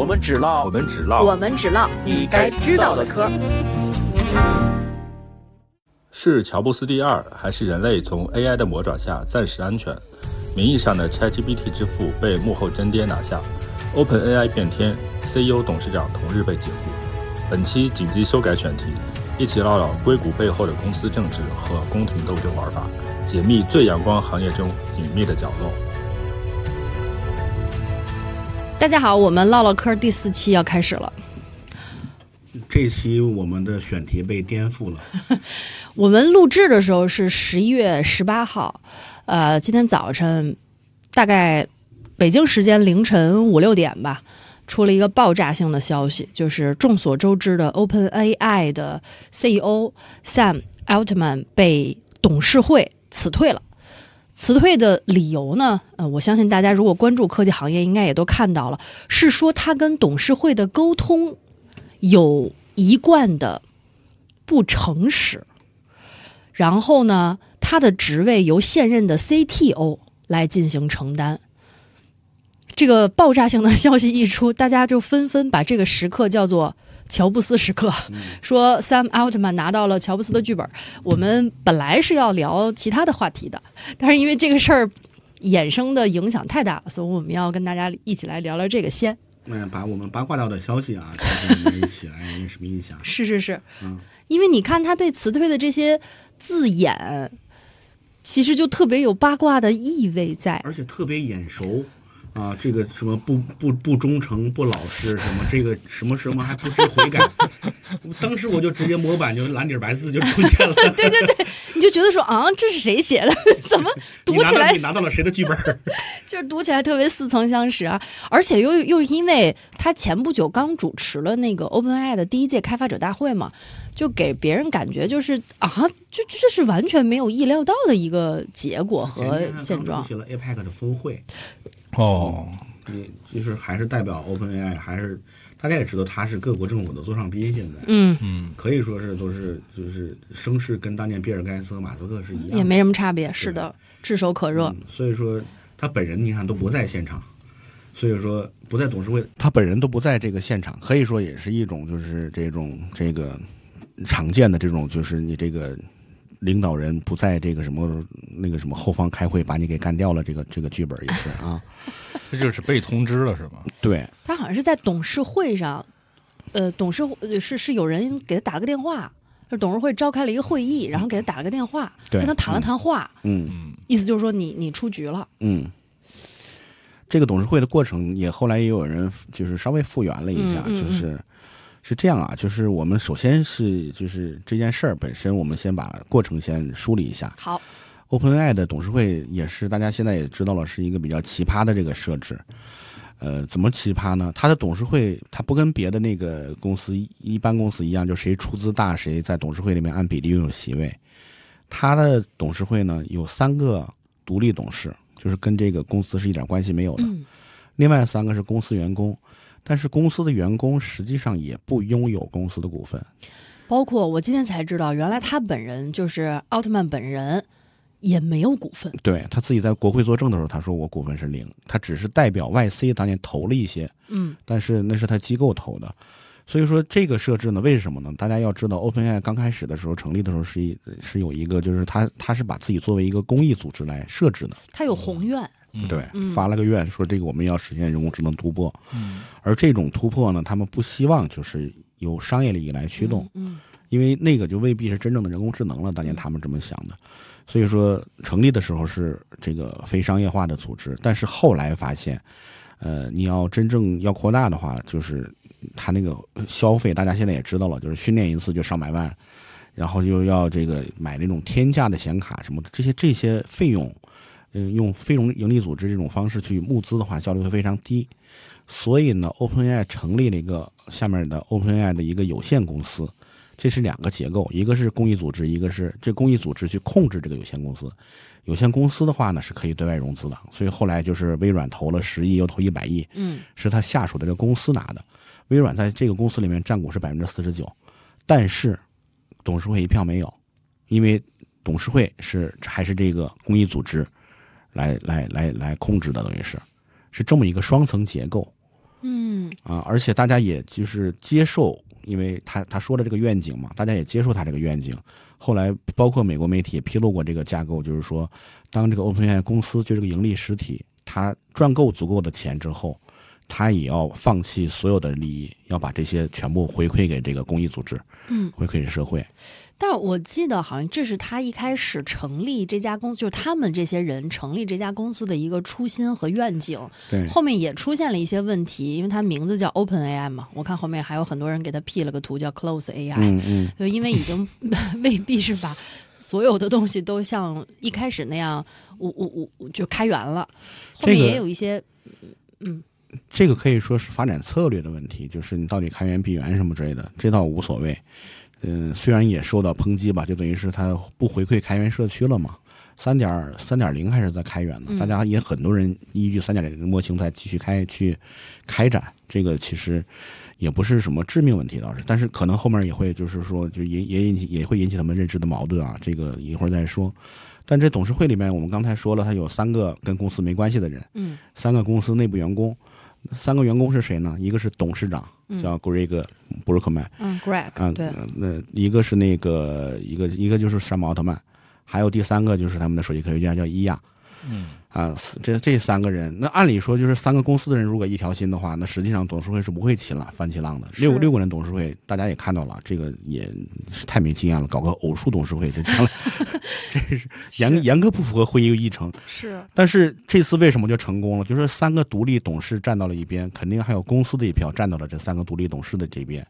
[0.00, 3.30] 我们只唠我们只唠我们只唠你该知道的嗑。
[6.10, 9.94] 是乔布斯第二，还是人类从 AI 的魔爪下暂时安全？
[10.56, 13.42] 名义上的 ChatGPT 之父被幕后真爹拿下
[13.94, 16.90] ，OpenAI 变天，CEO 董事长同日被解雇。
[17.50, 18.84] 本期紧急修改选题，
[19.36, 22.86] 一起唠唠硅谷背后的公司政治和宫廷斗争玩法，
[23.26, 25.70] 解密最阳光行业中隐秘的角落。
[28.80, 31.12] 大家好，我们唠唠嗑第四期要开始了。
[32.66, 34.98] 这期我们的选题被颠覆了。
[35.94, 38.80] 我们录制的时候是十一月十八号，
[39.26, 40.56] 呃，今天早晨
[41.12, 41.66] 大概
[42.16, 44.22] 北京时间凌晨五六点吧，
[44.66, 49.92] 出了一个爆炸性的消息，就是众所周知的 OpenAI 的 CEO
[50.24, 53.60] Sam Altman 被董事会辞退了。
[54.40, 55.82] 辞退的理由呢？
[55.96, 61.36] 呃，我相信大家如果关注科技行业，应该也都看到了，是说他跟董事会的沟通
[62.00, 63.60] 有一贯的
[64.46, 65.44] 不诚实。
[66.54, 71.38] 然后呢，他的职位由现任的 CTO 来进行承担。
[72.74, 76.74] 这个爆炸性的消息一出，大家就纷纷把这个时刻叫做
[77.10, 77.92] “乔布斯时刻”，
[78.40, 80.66] 说 Sam Altman 拿到了乔布斯的剧本。
[81.02, 83.62] 我们本来是要聊其他的话题的，
[83.98, 84.90] 但是因为这个事儿
[85.40, 89.18] 衍生的影响太大了，所以我们要跟大家一起来聊聊这个先。
[89.46, 92.96] 嗯，把我们八卦到的消息啊，跟我们一起来有什么印象。
[93.02, 95.98] 是是是，嗯，因为你看他被辞退的这些
[96.38, 97.30] 字眼，
[98.22, 100.60] 其实就特别有八卦的意味在。
[100.62, 101.84] 而且特别眼熟
[102.34, 107.28] 啊，这个什么不不不忠诚、不老实，什么这个什么什么还不知悔改。
[108.20, 110.74] 当时我就直接模板就蓝底白字就出现了。
[110.96, 113.32] 对对对，你就觉得说啊，这是谁写的？
[113.68, 113.90] 怎么
[114.24, 115.56] 读起来你拿到了谁的剧本？
[116.28, 118.00] 就是读起来特别似曾相识啊！
[118.30, 123.50] 而且又又因为他前不久刚主持了那个 OpenAI 的第一届开发者大会嘛，
[123.94, 125.68] 就给别人感觉就是啊，
[126.10, 130.00] 就这是完全没有意料到的一个结果和现状。
[130.02, 131.24] 出席了 APEC 的峰会
[131.96, 132.48] 哦，
[132.86, 135.20] 你就是还是代表 OpenAI，还是
[135.60, 137.80] 大家也知道他是各国政府的座上宾，现在。
[137.86, 138.16] 嗯。
[138.20, 144.66] 嗯，可以说是都是就是声势跟当年比尔盖茨和马斯克是一样的，也没什么差别，是的，炙手可热。
[144.68, 145.40] 嗯所以说
[145.76, 147.22] 他本人你看都不在现场，
[147.94, 153.38] 所以说不在董事会，他本人都不在这个现场，可以说也是一种就是这种这个
[154.04, 155.76] 常见的这种就是你这个
[156.40, 161.62] 领导人不在这个什么那个什么后方开会把你给干掉了，这个这个剧本也是啊，
[162.30, 163.62] 这就是被通知了是吗？
[163.80, 165.84] 对，他好像是在董事会上，
[166.52, 169.12] 呃，董事会是是有人给他打了个电话，
[169.50, 172.20] 就董事会召开了一个会议，然后给他打了个电话，对。
[172.20, 173.48] 跟他谈了谈话，嗯。
[173.50, 175.26] 嗯，意思就是说你你出局了。
[175.40, 175.70] 嗯。
[177.08, 180.80] 这个董事会的过程也后来也有人就是稍微复原了一下，嗯嗯嗯。
[180.80, 181.20] 就是
[181.90, 187.34] 是这样啊，就是我们首先是就是这件事儿本身，我们先把过程先梳理一下。
[187.36, 187.60] 好
[188.10, 192.38] ，OpenAI 的董事会也是大家现在也知道了，是一个比较奇葩的这个设置。
[193.18, 194.30] 呃，怎么奇葩呢？
[194.36, 200.96] 它的董事会它不跟别的那个公司一般公司一样，就谁出资大谁在董事会里面按比例拥有席位。
[201.68, 203.84] 它的董事会呢有三个
[204.24, 207.02] 独立董事，就是跟这个公司是一点关系没有的。
[207.02, 207.26] 嗯
[207.74, 209.16] 另外三个是公司员工，
[209.62, 213.04] 但是公司的员工实际上也不拥有公司的股份。
[213.68, 217.44] 包括我今天才知道，原来他本人就是奥特曼本人
[218.00, 218.92] 也没有股份。
[219.02, 225.94] 对他自己在国会作证的时候，他说我股份是零，他只是代表 YC 当年投了一些，嗯但是那是他机构投的。
[226.46, 228.12] 所以说这个设置呢，为什么呢？
[228.18, 235.48] 大家要知道，OpenAI 刚开始的时候成立的时候是一是有一个，就是他他是把自己作为一个公益组织来设置的，他有宏愿。
[235.88, 239.20] 对嗯，发了个愿说这个我们要实现人工智能突破，嗯。
[239.42, 243.58] 而这种突破呢，他们不希望就是由商业利益来驱动，嗯
[243.88, 245.90] 因为那个就未必是真正的人工智能了。
[245.90, 246.96] 当年他们这么想的，
[247.44, 252.20] 所以说成立的时候是这个非商业化的组织，但是后来发现，
[252.78, 255.28] 呃，你要真正要扩大的话，就是
[255.74, 259.12] 他那个消费，大家现在也知道了，就是训练一次就上百万，
[259.74, 263.92] 然后又要这个买那种天价的显卡什么的，这些这些费用，
[264.52, 268.08] 嗯，用非融盈利组织这种方式去募资的话，效率会非常低。
[268.66, 273.08] 所以呢，OpenAI 成立了一个下面的 OpenAI 的一个有限公司，
[273.56, 277.90] 这是两个结构，一个是公益组织，一个是这公益组织去控制这个有限公司。
[278.44, 285.04] 有限公司的话呢，是可以对外融资的，所以后来就是微软投了十亿，又投一百亿，嗯是他下属的这个公司拿的。
[285.48, 287.70] 微软在这个公司里面占股是百分之四十九，
[288.24, 288.78] 但是
[289.44, 290.32] 董事会一票没有，
[290.88, 291.22] 因为
[291.62, 294.06] 董事会是还是这个公益组织
[294.72, 296.58] 来来来来控制的，等于是
[297.10, 298.52] 是这么一个双层结构。
[299.02, 304.96] 嗯嗯啊，而且大家也就是接受，因为他他说的这个愿景嘛，大家也接受他这个愿景。
[305.38, 308.30] 后来包括美国媒体也披露过这个架构，就是说，
[308.70, 313.00] 当这个 OpenAI 公司就这个盈利实体，它赚够足够的钱之后，
[313.48, 319.24] 它也要放弃所有的利益，要把这些全部回馈给这个公益组织，嗯，回馈给社会。
[319.82, 326.78] 但是我记得好像这是他一开始成立这家公，就是他们这些人成立这家公司的一个初心和愿景。
[327.10, 334.46] 对，后面也出现了一些问题，因为它名字叫 Open AI 嘛，我看后面还有很多人给他 P 了个图叫 Close AI，、嗯嗯，就因为已经
[335.02, 335.74] 未必是把
[336.18, 338.62] 所有的东西都像一开始那样，
[338.98, 340.46] 我我我就开源了，
[340.92, 341.82] 后面也有一些，
[342.60, 342.82] 嗯
[343.28, 347.98] 这个可以说是发展策略的问题，就是你到底开源闭源什么之类的，这倒无所谓。
[348.62, 352.56] 嗯，虽然也受到抨击吧，就等于是它不回馈开源社区了嘛。
[352.96, 354.98] 三点三点零还是在开源呢，嗯。
[354.98, 358.14] 大家也很多人依据三点零的模型在继续开去
[358.66, 360.04] 开展，这个其实
[360.58, 367.10] 也不是什么致命问题倒是，但是可能后面也会就是说就也也引起也会引起他们认知的矛盾啊，这个一会儿再说。
[367.64, 371.38] 但这董事会里面，我们刚才说了，他有三个跟公司没关系的人，嗯。
[371.54, 372.76] 三个公司内部员工，
[373.32, 374.36] 三个员工是谁呢？
[374.38, 376.24] 一个是董事长，嗯叫 Greg
[376.64, 381.38] Brookman，嗯，Greg，嗯，对，呃那一个是那个一个一个就是山姆奥特曼，
[381.84, 384.00] 还有第三个就是他们的首席科学家叫伊亚。
[384.50, 390.88] 嗯啊，这这三个人，那按理说就是三个公司的人如果一条心的话，那实际上董事会是不会起浪翻起浪的。
[390.96, 393.48] 六六个人董事会，大家也看到了，这个也
[393.92, 396.10] 是太没经验了，搞个偶数董事会，这将来
[396.90, 397.28] 这是
[397.58, 399.12] 严严格不符合会议议程。
[399.28, 401.44] 是，但是这次为什么就成功了？
[401.44, 406.44] 就是三个独立董事站到了一边，肯定还有公司的一票站到了这三个独立董事的这边，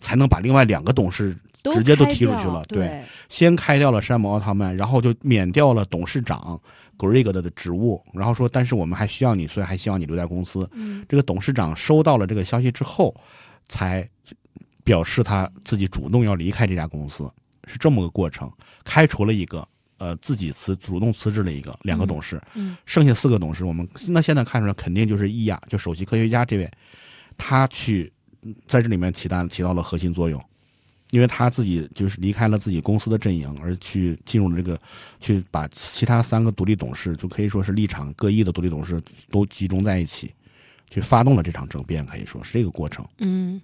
[0.00, 1.34] 才能把另外两个董事
[1.72, 6.60] 直接都踢出去了对对，先开掉了山姆奥特曼，然后就免掉了董事长
[6.98, 10.68] Greg 的职务，然后说，但是我们还需要你，所以还希望你留在公司。
[10.72, 13.14] 嗯这个董事长收到了这个消息之后，
[13.68, 14.08] 才
[14.84, 17.30] 表示他自己主动要离开这家公司，
[17.66, 18.50] 是这么个过程，
[18.84, 19.66] 开除了一个。
[19.98, 26.70] 呃，自己辞主动辞职了一个两个董事，嗯剩下四个董事，我们那现在看出来肯定就是伊亚，就首席科学家这位，
[27.38, 30.38] 他去嗯在这里面起到起到了核心作用，
[31.10, 34.78] 因为他自己就是离开了自己公司的阵营，而去进入了这个，
[35.20, 39.00] 去把其他三个独立董事，就可以说是立场各异的独立董事
[39.30, 40.32] 都集中在一起，
[40.90, 43.60] 去发动了这场政变，可以说是这个过程，嗯，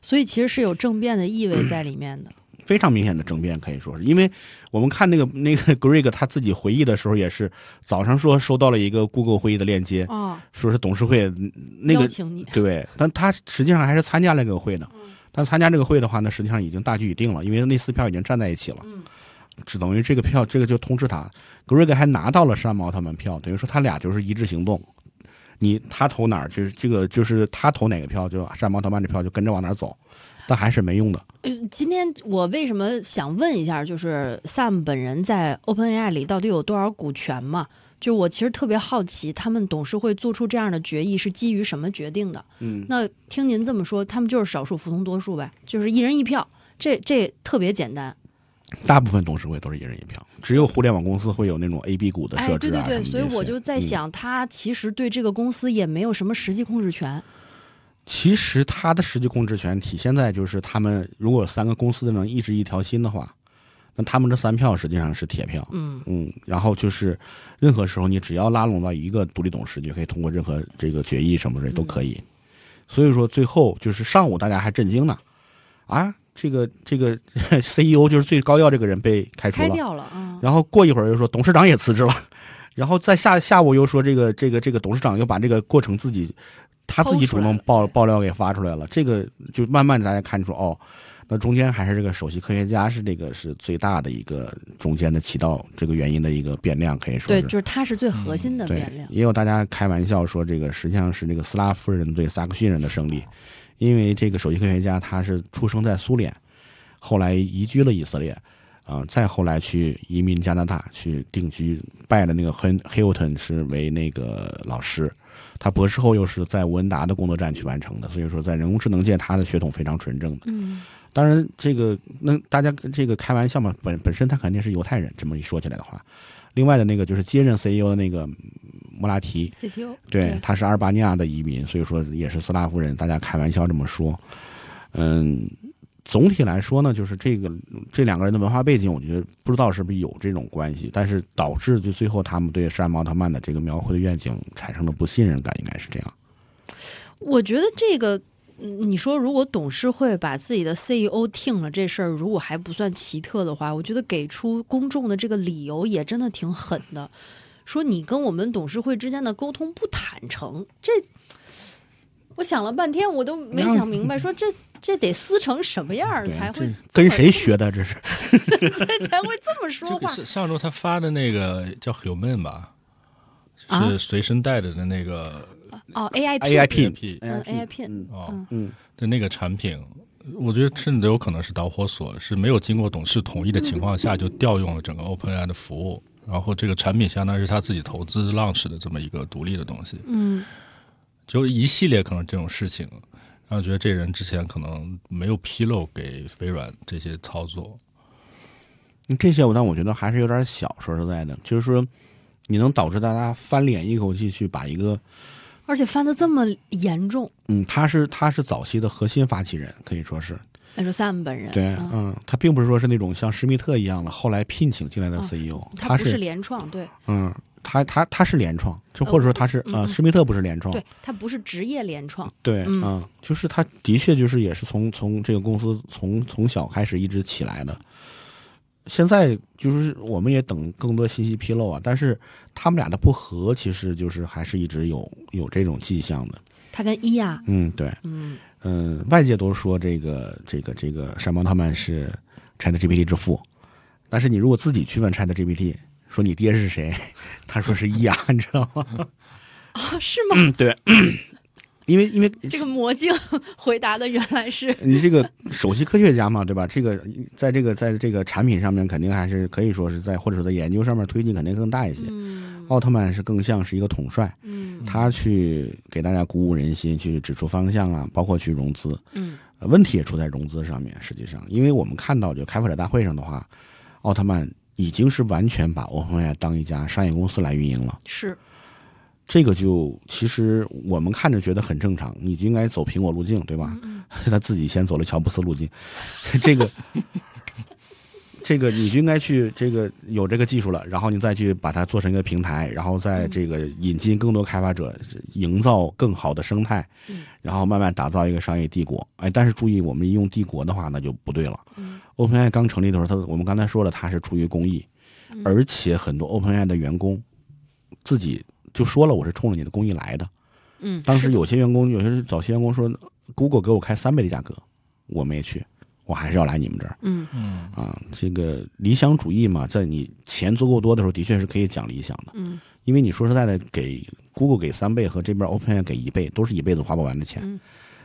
[0.00, 2.32] 所以其实是有政变的意味在里面的。
[2.64, 4.02] 非常明显的政变，可以说是。
[4.02, 4.28] 因为
[4.72, 7.48] 我们看那个 那个 Greg 他自己回忆的时候，也是
[7.80, 14.88] 早上说收到了一个 Google 会议的链接，哦，说是董事会嗯那个邀请你，对，但他实际上还是参加了那个会的。
[14.94, 15.00] 嗯
[15.36, 18.78] 但参加这个会的话呢，实际上已经大局已定了，因为那四票已经站在一起了。
[18.82, 19.04] 嗯
[19.64, 21.26] 只等于这个票，这个就通知他
[21.66, 24.78] ，Greg 还拿到了山姆奥特曼票，等于说他俩就是一致行动。
[25.58, 29.96] 你他投哪儿，就是这个就是他投哪个票，就山姆奥特曼这票就跟着往哪儿走，
[30.46, 31.18] 但还是没用的。
[31.40, 37.66] 呃，今天我为什么想问一下，就是 Sam 本人在 OpenAI 里到底有多少股权嘛？
[38.06, 42.44] 就我其实特别好奇，他们董事会做出这样的决议是基于什么决定的？
[42.60, 46.46] 嗯，那听您这么说，他们就是少数服从多数呗，就是一人一票，
[46.78, 48.16] 这这特别简单。
[48.86, 57.20] 大部分董事会都是一人一票，只有互联网公司会有那种 A、B 股的哎，设置对对对，啊什么这些所以我就在嗯想，他其实对这个公司也没有什么实际控制权。
[58.06, 63.34] 其实他的实际控制权体现在就是他们如果三个公司能一直一条心的话，
[63.96, 65.66] 那他们这三票实际上是铁票。
[65.72, 67.18] 嗯嗯，然后就是
[67.58, 72.22] 任何时候你只要拉拢到一个独立董事，你就可以通过任何这个决议什么的都可以。
[72.86, 75.18] 所以说最后就是上午大家还震惊呢，
[75.86, 77.18] 啊，这个这个
[77.58, 80.38] CEO 就是最高要这个人被开除了，开掉了啊。
[80.40, 82.14] 然后过一会儿又说董事长也辞职了，
[82.74, 86.32] 然后在下下午又说这个这个这个董事长又把这个过程自己
[86.86, 90.78] 他自己主动爆爆料给发出来了，这个就慢慢大家看出哦，
[91.28, 103.24] 那中间还是这个首席科学家是这个是最大的一个中间的起到这个原因的一个变量，可以说对，就是他是最核心的变量。，也有大家开玩笑说，这个实际上是这个斯拉夫人对萨克逊人的胜利，
[103.78, 106.32] 因为这个首席科学家他是出生在苏联，
[107.00, 108.36] 后来移居了以色列，
[108.84, 115.12] 啊、再后来去移民加拿大去定居，拜了那个亨 Hilton 是为那个老师，
[115.58, 120.44] 他博士后又是在吴恩达的工作站去完成的，所以说在人工智能界他的血统非常纯正的。
[120.46, 120.82] 嗯
[121.16, 126.04] 当然，这个那大家这个开玩笑嘛，本本身他肯定是犹太人，这么一说起来的话，
[126.52, 128.36] 另外的那个就是接任 CEO 的那个嗯
[129.00, 134.18] 莫拉提，，CTO 对，他是阿尔巴尼亚的移民，所以说也是斯拉夫人，大家开玩笑这么说。
[134.92, 135.48] 嗯，
[136.04, 137.50] 总体来说呢，就是这个
[137.90, 146.14] 这两个人的文化背景，我觉得不知道是不是有这种关系，但是导致就最后他们对山姆奥特曼的这个描绘的愿景产生了不信任感，应该是这样。
[147.18, 148.22] 我觉得这个嗯
[148.58, 157.10] 你说如果董事会把自己的 CEO 听了这事儿，如果还不算奇特的话，我觉得给出公众的这个理由也真的挺狠的。
[157.64, 160.92] 说你跟我们董事会之间的沟通不坦诚，这
[162.36, 164.46] 我想了半天，我都没想明白，说这
[164.80, 167.72] 这得撕成什么样儿才会跟谁学的？
[167.72, 167.94] 这是
[168.78, 169.98] 才才会这么说话？
[169.98, 172.72] 这个是上周他发的那个叫 Human 吧，
[173.66, 175.48] 啊是随身带着的那个
[175.96, 179.82] 哦，AIP，AIP P 嗯，AIP，嗯哦嗯嗯，的那个产品，
[180.34, 190.44] 我觉得甚至有可能是导火索，是没有经过董事同意的情况下就调用了整个 OpenAI 的服务，然后这个产品相当于是他自己投资 launch 的这么一个独立的东西，嗯
[191.26, 192.86] 就一系列可能这种事情，
[193.48, 197.80] 然后觉得这人之前可能没有披露给微软这些操作，
[199.18, 200.76] 这些我但我觉得还是有点小。
[200.78, 201.82] 说实在的，就是说
[202.48, 205.00] 你能导致大家翻脸一口气去把一个
[205.66, 210.38] 而且翻的这么严重，嗯，他是他是早期的核心发起人，可以说是
[210.74, 227.78] 那是 Sam 本人，对，嗯嗯，他并不是说是那种像施密特一样的后来聘请进来的哦 CEO，、他不是他是联创，对嗯，他他他是联创，就或者说他是呃，施密特不是联创，对，他不是职业联创，对，嗯嗯，就是他的确就是也是从从这个公司从从小开始一直起来的。
[228.86, 232.18] 现在就是我们也等更多信息披露啊，但是
[232.54, 236.38] 他们俩的不和其实就是还是一直有有这种迹象的。
[236.72, 242.12] 他跟伊亚，嗯，对，嗯嗯，外界都说这个这个这个山猫他们是
[242.58, 243.40] Chat GPT 之父，
[244.08, 245.74] 但是你如果自己去问 Chat GPT
[246.08, 246.94] 说你爹是谁，
[247.46, 248.84] 他说是伊雅，你知道吗？
[249.72, 250.36] 啊，是吗？
[250.36, 250.76] 嗯，对，
[251.86, 253.12] 因为因为这个魔镜
[253.56, 256.66] 回答的原来是， 你这个首席科学家嘛，对吧？
[256.66, 257.00] 这个
[257.34, 262.02] 在这个在这个产品上面，肯定还是可以说是在或者说在研究上面推进肯定更大一些。
[262.08, 268.98] 嗯奥特曼是更像是一个统帅，嗯他去给大家鼓舞人心，去指出方向啊，包括去融资。
[269.12, 270.92] 嗯呃问题也出在融资上面。
[271.00, 273.46] 实际上，因为我们看到，就开发者大会上的话，
[274.02, 277.98] 奥特曼已经是完全把 OpenAI 当一家商业公司来运营了。
[278.04, 278.36] 是，
[279.26, 283.76] 这个就其实我们看着觉得很正常，你就应该走苹果路径，对吧？
[283.82, 285.68] 嗯 他自己先走了乔布斯路径，
[286.40, 286.70] 这个。
[288.48, 294.96] 这个你就应该去这个有这个技术了，然后你再去把它做成一个平台，然后再这个引进更多开发者，
[295.32, 299.04] 营造更好的生态嗯，然后慢慢打造一个商业帝国。
[299.16, 301.58] 哎，但是注意，我们一用帝国的话，那就不对了。
[301.76, 304.86] 嗯 OpenAI 刚成立的时候，它我们刚才说了，它是出于公益，
[305.32, 307.20] 嗯而且很多 OpenAI 的员工
[308.04, 308.44] 自己
[308.76, 310.28] 就说了，我是冲着你的公益来的。
[310.80, 312.86] 嗯，当时有些员工，有些早期员工说
[313.34, 314.54] ，Google 给我开三倍的价格，
[315.06, 315.64] 我没去，
[316.04, 317.42] 我还是要来你们这儿嗯嗯
[317.72, 317.98] 啊。
[318.12, 322.32] 这个理想主义嘛，在你钱足够多的时候，的确是可以讲理想的。
[322.34, 327.42] 嗯因为你说实在的，给 Google 给三倍和这边 OpenAI 给一倍，都是一辈子花不完的钱。
[327.44, 327.58] 嗯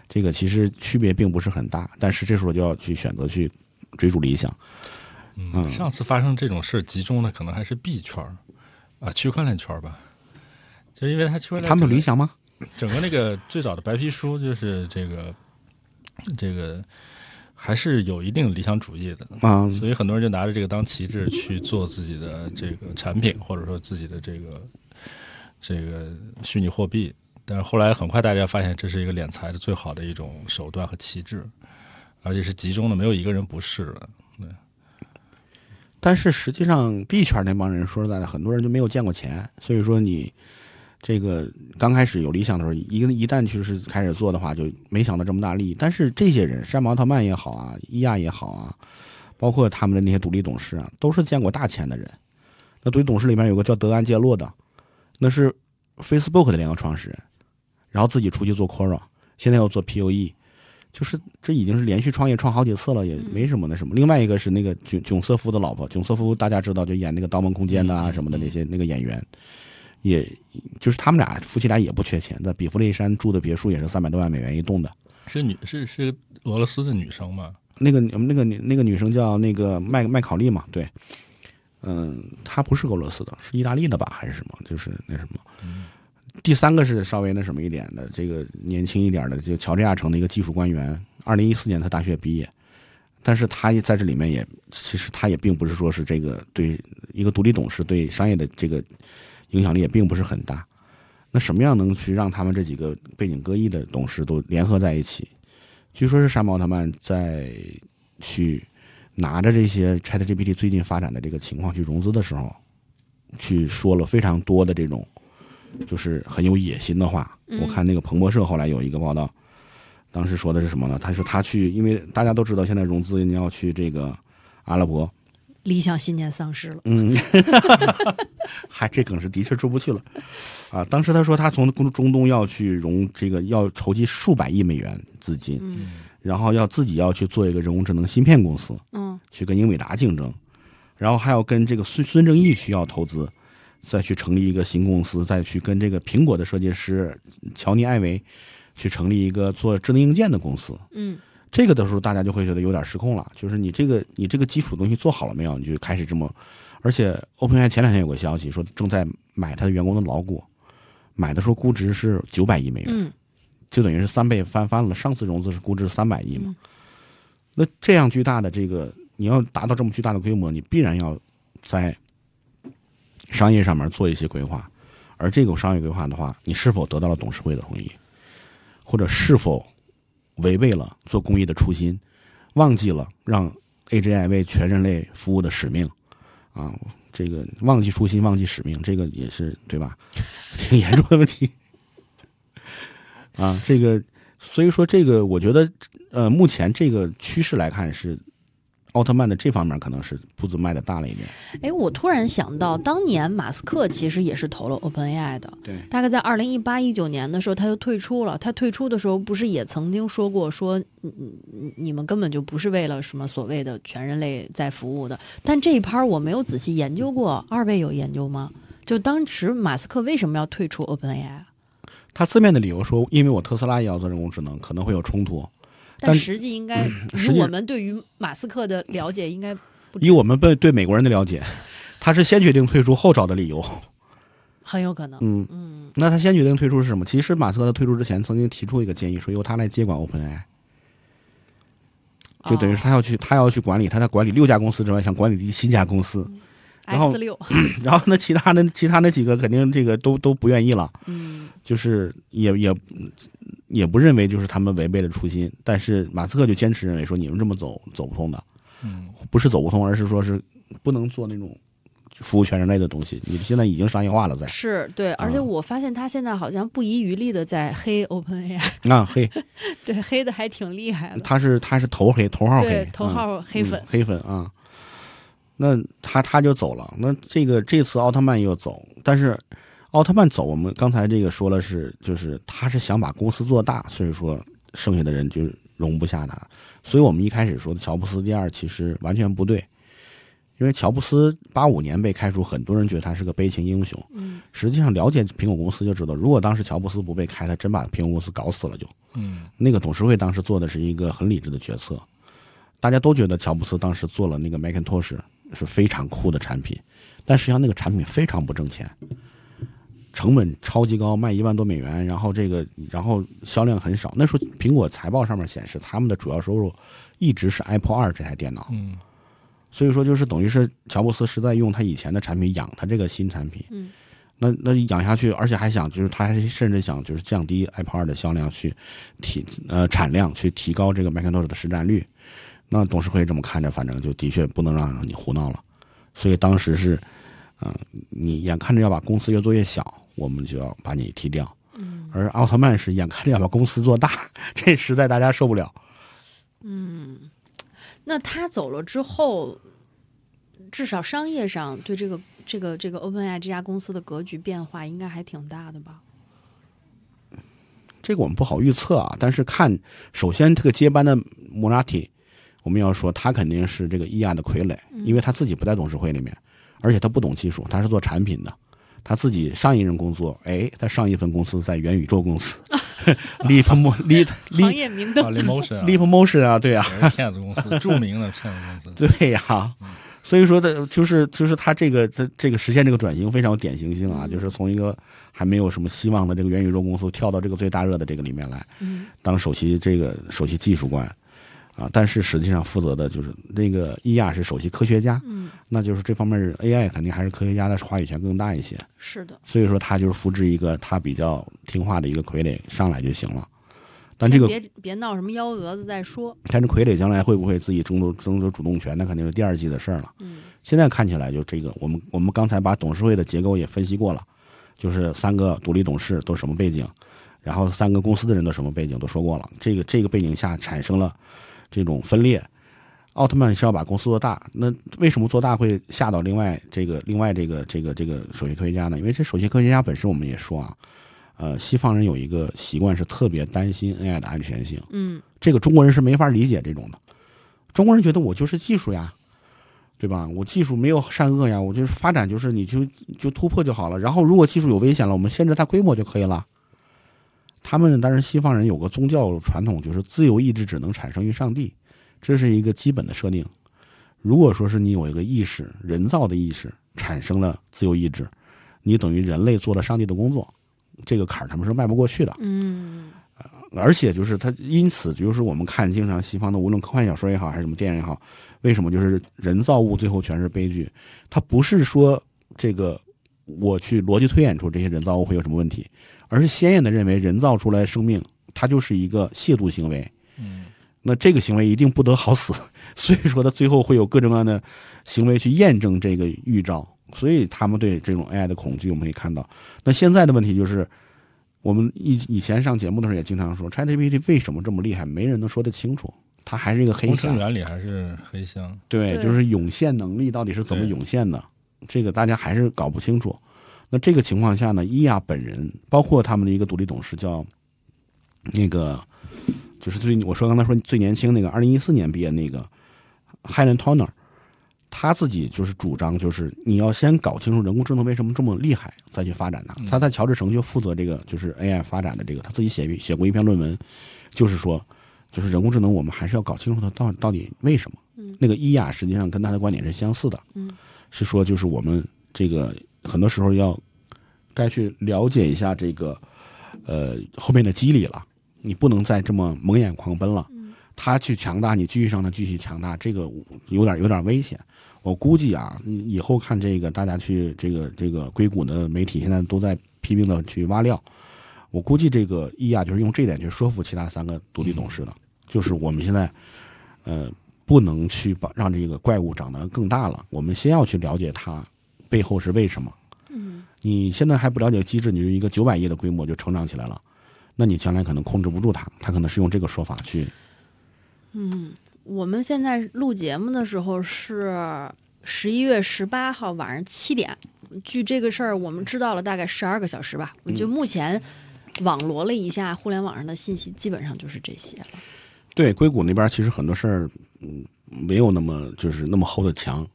[0.09, 3.51] 这个其实区别并不是很大，但是这时候就要去选择去
[3.97, 4.51] 追逐理想。
[5.35, 8.35] 嗯，上次发生这种事集中的可能还是币圈儿
[8.99, 9.97] 啊，区块链圈儿吧，
[11.01, 12.29] 就因为它区块链他们有理想吗？
[12.77, 15.33] 整个那个最早的白皮书就是这个
[16.37, 16.79] 这个
[17.55, 24.61] 还是有一定理想主义的，啊，所以很多人就拿着这个当旗帜去做自己的这个产品，或者说自己的这个
[25.59, 27.11] 这个虚拟货币。
[27.43, 31.43] 但是后来很快大家发现，这是一个敛财的最好的一种手段和旗帜，
[32.21, 34.07] 而且是集中的，没有一个人不是的。
[35.99, 40.31] 但是实际上币圈那帮人说实在的，很多人就没有见过钱，所以说你
[41.01, 45.75] 这个刚开始有理想的时候，一个一旦就是开始做的话，就没想到这么大利益。
[45.77, 48.75] 但是这些人，山毛奥特曼也好啊，伊亚也好啊，
[49.37, 52.09] 包括他们的那些独立董事啊，都是见过大钱的人。
[52.83, 54.51] 那独立董事里面有个叫德安杰洛的，
[55.17, 55.53] 那是
[55.97, 57.17] Facebook 的联合创始人，
[57.89, 58.99] 然后自己出去做 Quora，
[59.37, 60.33] 现在要做 POE，
[60.91, 63.95] 就是这已经是连续创业创好几次了，也没什么那什么。
[63.95, 69.23] 另外一个是那个囧囧瑟夫的老婆，囧瑟夫大家知道，就演那个《盗梦空间》的啊嗯什么的那些那个演员，
[70.01, 70.27] 也
[70.79, 74.91] 就是他们俩夫妻俩也不缺钱，在比弗利山住的别墅也是三百多万美元一栋的。
[75.27, 77.53] 是女是是俄罗斯的女生吗？
[77.77, 80.87] 那个那个女那个女生叫那个麦麦考利嘛，对，
[81.81, 84.57] 嗯，她不是俄罗斯的，是意大利的吧，还是什么？
[84.65, 85.39] 就是那什么。
[86.43, 92.49] 第三个是稍微那什么一点的，这个年轻一点的，就乔治亚城的一个技术官员，二零一四年他大学毕业，
[93.21, 96.79] 但是他也在这里面也，其实他也并不是说是这个对
[97.13, 98.81] 一个独立董事对商业的这个
[99.51, 100.65] 影响力也并不是很大。
[101.31, 105.29] 那什么样能去让他们这几个背景各异的董事都联合在一起？
[105.93, 107.53] 据说是山姆奥特曼在
[108.19, 108.61] 去
[109.15, 112.53] 拿着这些 ChatGPT 最近发展的这个情况去融资的时候，
[113.37, 115.07] 去说了非常多的这种
[115.87, 117.37] 就是很有野心的话。
[117.47, 119.29] 嗯我看那个彭博社后来有一个报道，
[120.09, 120.97] 当时说的是什么呢？
[120.97, 124.17] 他说他去，因为大家都知道现在融资你要去这个
[124.63, 125.09] 阿拉伯，
[125.63, 126.81] 理想信念丧失了。
[126.85, 127.15] 嗯，
[128.67, 130.01] 嗨，这梗是的确出不去了
[130.71, 130.83] 啊。
[130.85, 135.91] 当时他说他从中东要去融这个要筹集数百亿美元资金，嗯
[136.21, 140.31] 然后要自己要去做一个人工智能芯片公司，嗯去跟英伟达竞争，
[140.97, 143.27] 然后还要跟这个孙孙正义需要投资，
[143.81, 147.19] 再去成立一个新公司，再去跟这个苹果的设计师
[147.55, 148.23] 乔尼艾维
[148.75, 150.77] 去成立一个做智能硬件的公司。
[150.91, 151.17] 嗯
[151.51, 155.57] 这个的时候，大家就会觉得有点失控了，就是你这个你这个基础东西做好了没有？
[155.59, 156.33] 你就开始这么，
[156.81, 160.41] 而且 OpenAI 前两天有个消息说正在买他的员工的老股，
[161.13, 163.11] 买的时候估值是九百亿美元，嗯
[163.69, 164.95] 就等于是三倍翻番了。
[164.95, 166.55] 上次融资是估值三百亿嘛嗯，
[167.55, 171.17] 那这样巨大的这个，你要达到这么巨大的规模，你必然要
[171.61, 171.95] 在
[173.29, 174.69] 商业上面做一些规划，
[175.17, 177.91] 而这个商业规划的话，你是否得到了董事会的同意，
[178.83, 179.65] 或者是否
[180.37, 181.99] 违背了做公益的初心，
[182.53, 183.53] 忘记了让
[183.89, 185.89] AGI 为全人类服务的使命
[186.53, 186.73] 啊？
[187.11, 189.97] 这个忘记初心，忘记使命，这个也是对吧？
[190.57, 191.49] 挺 严重的问题
[193.35, 193.59] 啊。
[193.63, 194.01] 这个，
[194.39, 195.69] 所以说这个，我觉得，
[196.11, 198.17] 呃，目前这个趋势来看是。
[198.93, 201.27] 奥特曼的这方面可能是步子迈的大了一点，
[201.61, 208.37] 哎，我突然想到，当年马斯克其实也是投了 OpenAI 的，对，大概在二零一八一九年的时候，他就退出了。
[208.37, 215.19] 他退出的时候，不是也曾经说过说，嗯嗯，你们根本就不是为了什么所谓的全人类在服务的。
[215.43, 218.51] 但这一趴我没有仔细研究过，二位有研究吗？
[218.83, 221.43] 就当时马斯克为什么要退出 OpenAI？
[222.13, 225.47] 他字面的理由说，因为我特斯拉也要做人工智能，可能会有冲突。
[226.01, 229.55] 但但实际应该，以我们对于马斯克的了解，应该
[229.99, 231.43] 以我们对对美国人的了解，
[231.99, 233.63] 他是先决定退出后找的理由。
[234.63, 235.19] 很有可能。
[235.21, 237.05] 嗯，嗯那他先决定退出是什么？
[237.05, 240.39] 其实马斯克在退出之前曾经提出一个建议，说由他来接管 OpenAI，
[242.45, 246.25] 就等于是他要去他要去管理，他在管理六家公司之外，想管理第七家公司。
[246.85, 247.13] 然后，
[247.83, 252.73] 然后那其他的其他那几个肯定这个都都不愿意了，嗯就是也也
[253.71, 258.43] 也不认为就是他们违背了初心，但是马斯克就坚持认为说你们这么走走不通的，
[258.83, 260.41] 嗯，不是走不通，而是说是
[260.83, 261.55] 不能做那种
[262.19, 263.21] 服务全人类的东西。
[263.25, 268.59] 你现在已经商业化了在，是对，而且啊我发现他现在好像不遗余力的在黑 OpenAI，
[268.91, 269.29] 啊黑，
[269.85, 271.21] 对，黑的还挺厉害的。
[271.21, 274.51] 他是他是头黑头号对黑，头号黑粉嗯黑粉啊。
[275.57, 279.37] 那他他就走了，那这个这次奥特曼又走，但是
[279.91, 284.41] 奥特曼走，我们刚才这个说了是，就是他是想把公司做大，所以说
[284.73, 285.41] 剩下的人就
[285.75, 286.37] 容不下他，
[286.83, 289.57] 所以我们一开始说的乔布斯第二其实完全不对，
[290.59, 298.87] 因为乔布斯八五年被开除，很多人觉得他是个悲情英雄，嗯实际上了解苹果公司就知道，如果当时乔布斯不被开，他真把苹果公司搞死了就。
[299.15, 299.41] 嗯。
[299.57, 301.99] 那个董事会当时做的是一个很理智的决策，
[302.79, 305.17] 大家都觉得乔布斯当时做了那个 Macintosh
[305.53, 306.79] 是非常酷的产品，
[307.25, 308.89] 但实际上那个产品非常不挣钱，
[310.13, 314.13] 成本超级高，卖一万多美元，然后这个然后销量很少。
[314.15, 316.73] 那时候苹果财报上面显示，他们的主要收入
[317.19, 318.95] 一直是 Apple 二这台电脑，嗯
[319.71, 323.63] 所以说就是等于是乔布斯是在用他以前的产品养他这个新产品。
[323.69, 323.89] 嗯
[324.43, 328.73] 那那养下去，而且还想就是他还甚至想就是降低 Apple 二的销量，去
[329.21, 332.03] 提呃产量，去提高这个 Macintosh 的市占率。
[332.67, 335.59] 那董事会这么看着，反正就的确不能让你胡闹了。
[336.15, 336.99] 所以当时是，
[337.61, 337.73] 啊、
[338.09, 341.55] 你眼看着要把公司越做越小，我们就要把你踢掉。
[341.77, 345.73] 嗯而奥特曼是眼看着要把公司做大， 这实在大家受不了。
[346.61, 347.29] 嗯，
[348.03, 349.57] 那他走了之后，
[350.71, 356.01] 至少商业上对这个这个这个 OpenAI 这家公司的格局变化应该还挺大的吧？
[358.01, 359.79] 这个我们不好预测啊，但是看，
[360.11, 361.15] 首先这个接班的
[361.51, 362.09] 莫拉提，
[362.63, 366.35] 我们要说他肯定是这个伊亚的傀儡，因为他自己不在董事会里面，
[366.81, 368.53] 而且他不懂技术，他是做产品的。
[369.03, 372.61] 他自己上一任工作，哎，他上一份公司在元宇宙公司，
[373.41, 379.17] Leap Mo Leap 行 Leap 业明啊灯，，Lemotion 啊，Leap Motion 啊，对啊，骗子公司， 著名的骗子公司。
[379.17, 379.73] 对呀、
[380.21, 384.95] 所以说的，就是就是他这个这这个实现这个转型非常有典型性啊，就是从一个
[385.31, 391.11] 还没有什么希望的这个元宇宙公司跳到这个最大热的这个里面来，嗯当首席这个首席技术官
[391.75, 399.39] 啊，但是实际上负责的就是那个伊亚是首席科学家，嗯，那就是这方面 AI 肯定还是科学家的话语权更大一些，是的。
[399.43, 403.47] 所以说他就是复制一个他比较听话的一个傀儡上来就行了。
[404.17, 406.37] 但这个别别闹什么幺蛾子再说。
[406.43, 410.13] 但是傀儡将来会不会自己争夺争夺主动权，那肯定是第二季的事儿了。
[410.19, 414.21] 嗯现在看起来就这个，我们我们刚才把董事会的结构也分析过了，
[414.77, 416.87] 就是三个独立董事都什么背景，
[417.41, 421.11] 然后三个公司的人都什么背景都说过了，这个这个背景下产生了
[421.71, 422.43] 这种分裂。
[423.13, 428.97] 奥特曼是要把公司做大，那为什么做大会吓到另外这个另外这个这个这个首席科学家呢？
[428.97, 430.73] 因为这首席科学家本身我们也说啊，
[431.35, 436.97] 呃，西方人有一个习惯是特别担心 AI 的安全性，嗯这个中国人是没法理解这种的。
[437.73, 439.13] 中国人觉得我就是技术呀，
[439.97, 440.25] 对吧？
[440.29, 442.85] 我技术没有善恶呀，我就是发展就是你就
[443.19, 443.99] 就突破就好了。
[443.99, 446.45] 然后如果技术有危险了，我们限制它规模就可以了。
[447.61, 451.73] 他们当然西方人有个宗教传统，就是自由意志只能产生于上帝，
[452.21, 453.45] 这是一个基本的设定。
[454.21, 458.27] 如果说是你有一个意识，人造的意识产生了自由意志，
[458.83, 460.47] 你等于人类做了上帝的工作，
[461.05, 462.35] 这个坎儿他们是迈不过去的。
[462.39, 463.11] 嗯
[463.73, 468.21] 而且就是他，因此就是我们看经常西方的无论科幻小说也好，还是什么电影也好，
[468.63, 470.91] 为什么就是人造物最后全是悲剧？
[471.29, 472.21] 它不是说
[472.57, 472.99] 这个
[473.45, 475.89] 我去逻辑推演出这些人造物会有什么问题，
[476.31, 480.09] 而是鲜艳的认为人造出来生命它就是一个亵渎行为。
[480.37, 480.63] 嗯，
[481.01, 482.53] 那这个行为一定不得好死，
[482.95, 484.63] 所以说他最后会有各种各样的
[485.03, 489.47] 行为去验证这个预兆，所以他们对这种 AI 的恐惧，我们可以看到。
[489.83, 490.87] 那现在的问题就是，
[491.61, 496.11] 我们以以前上节目的时候也经常说，ChatGPT 为什么这么厉害，没人能说得清楚，
[496.45, 497.35] 它还是一个黑箱。
[497.35, 498.79] 原理还是黑箱。
[498.87, 501.43] 对，就是涌现能力到底是怎么涌现的，
[501.87, 503.37] 这个大家还是搞不清楚。
[503.91, 507.45] 那这个情况下呢，伊亚本人包括他们的一个独立董事叫
[508.53, 508.99] 那个，
[509.79, 512.65] 就是最我说刚才说最年轻那个，二零一四年毕业那个
[513.43, 514.07] Helen Toner，
[514.89, 519.75] 他自己就是主张就是你要先搞清楚人工智能为什么这么厉害，再去发展它。
[519.87, 523.77] 他在乔治城就负责这个就是 AI 发展的这个，他自己写写过一篇论文，
[524.33, 524.83] 就是说。
[525.33, 527.97] 就是人工智能，我们还是要搞清楚它到到底为什么。
[528.17, 530.69] 嗯那个伊亚实际上跟他的观点是相似的，嗯
[531.09, 533.77] 是说就是我们这个很多时候要
[534.53, 536.19] 该去了解一下这个
[536.85, 538.23] 呃后面的机理了，
[538.61, 540.47] 你不能再这么蒙眼狂奔了。
[540.95, 543.29] 他去强大，你继续让他继续强大，这个
[543.69, 544.59] 有点有点危险。
[545.01, 551.01] 我估计啊，以后看这个大家去这个这个硅谷的媒体现在都在拼命的去挖料。
[551.71, 555.13] 我估计这个伊亚就是用这点去说服其他三个独立董事的，
[555.47, 556.31] 就是我们现在，
[557.05, 557.31] 呃，
[557.65, 561.65] 不能去把让这个怪物长得更大了，我们先要去了解它
[562.11, 562.93] 背后是为什么。
[563.29, 567.01] 嗯你现在还不了解机制，你就一个九百亿的规模就成长起来了，
[567.55, 570.27] 那你将来可能控制不住它，它可能是用这个说法去。
[571.31, 571.71] 嗯，
[572.03, 574.87] 我们现在录节目的时候是
[575.23, 577.35] 十一月十八号晚上七点。
[577.83, 580.33] 据这个事儿，我们知道了大概十二个小时吧。
[580.43, 581.19] 我就目前
[581.79, 584.87] 网罗了一下互联网上的信息，基本上就是这些了。
[585.55, 589.87] 对，硅谷那边其实很多事儿，嗯，没有那么就是那么厚的墙，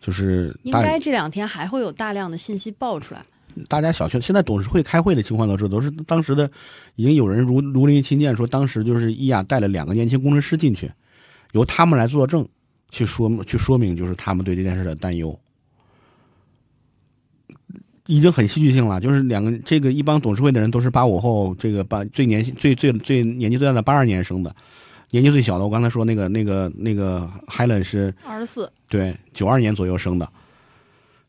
[0.00, 3.22] 就是应该这两天还会有大量的信息爆出来。
[3.68, 6.48] 大家小圈现在董事会开会的情况都知道，都是当时的
[6.94, 10.90] 已经有人如如临亲见说，当时就是伊雅带了两个年轻工程师进去，
[11.52, 12.48] 由他们来作证，
[12.90, 15.36] 去说去说明就是他们对这件事的担忧，
[18.06, 19.00] 已经很戏剧性了。
[19.00, 24.54] 就是两个这个一帮董事会的人都是八五后，这个八最年轻最最最年纪最大的八二年生的，
[25.10, 30.28] 年纪最小的我刚才说那个那个那个 Helen 是二十四，对，九二年左右生的。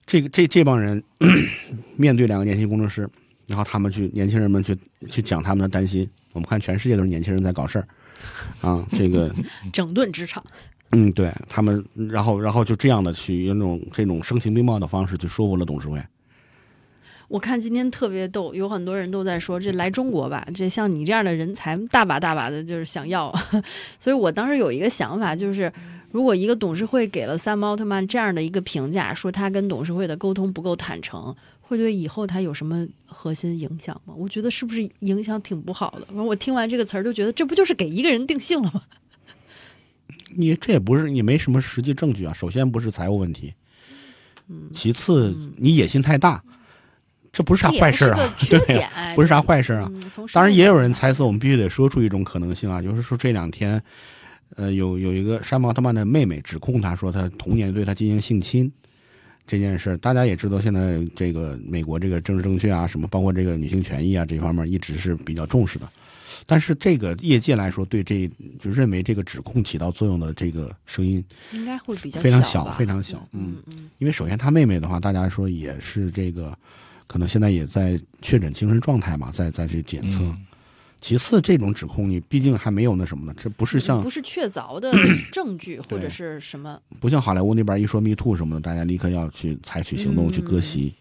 [0.06, 1.02] 这个这这帮人
[1.98, 3.10] 面对两个年轻工程师，
[3.48, 4.78] 然后他们去年轻人们去
[5.10, 6.08] 去讲他们的担心。
[6.34, 7.88] 我们看全世界都是年轻人在搞事儿
[8.62, 9.34] 啊， 这个
[9.74, 10.44] 整顿职场。
[10.92, 16.02] 嗯，对他们，然后然后就这样的去用那种这种声情并茂的方式去说服了董事会。
[17.32, 23.34] 我看今天特别逗，有很多人都在说这来中国吧，这像你这样的人才大把大把的，就是想要。
[23.98, 25.72] 所以我当时有一个想法，就是
[26.12, 34.14] 如果一个董事会给了三毛奥特曼这样的一个评价，说他跟董事会的沟通不够坦诚，会对以后他有什么核心影响吗？
[34.18, 36.02] 我觉得是不是影响挺不好的。
[36.08, 38.84] 反正我听完这个词儿就觉得，这不就是给一个人定性了吗？
[40.36, 42.34] 你这也不是你没什么实际证据啊。
[42.34, 43.54] 首先不是财务问题，
[44.74, 46.44] 其次你野心太大，
[47.32, 48.60] 这不是啥坏事啊， 对
[49.16, 49.90] 不是啥坏事啊。
[49.94, 50.02] 嗯
[50.34, 53.82] 当然，也有人猜测，我们必须得说出一种可能性啊，就是说这两天，
[54.56, 58.72] 呃，有有一个山姆奥特曼的妹妹指控他说他童年对他进行性侵
[59.48, 65.90] 这件事，大家也知道，现在这个美国这个政治正确啊，什么包括这个女性权益啊这方面一直是比较重视的。
[66.46, 76.58] 但是这个业界来说，对这就认为这个指控起到作用的这个声音应该会比较非常小，非常小，嗯嗯嗯因为首先他妹妹的话，大家说也是这个，
[77.12, 80.24] 可能现在也在确诊精神状态嘛，再再去检测。
[80.24, 80.38] 嗯
[81.02, 84.94] 其次，这种指控你毕竟还没有那什么呢，这不是像不是确凿的
[85.34, 90.94] 证据或者是什么，不像好莱坞那边一说 Me Too 什么的，大家立刻要去采取行动去割席。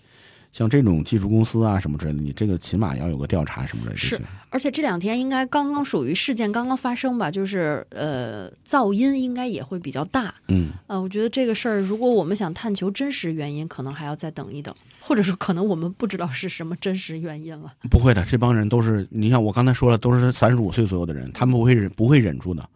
[0.53, 3.95] 像这种技术公司啊什么之类的，你这个起码要有个调查什么的。
[3.95, 4.19] 是，
[4.49, 10.35] 而且这两天应该刚刚属于事件刚刚发生吧，就是呃噪音应该也会比较大。
[10.49, 17.73] 嗯，呃，我觉得这个事儿，如果我们想探求真实原因，可能还要再等一等，或者说可能我们不知道是什么真实原因了。
[17.91, 22.69] 不会的，这帮人都是，你像我刚才说了，都是三十五岁左右的人，他们不会忍不会忍住的。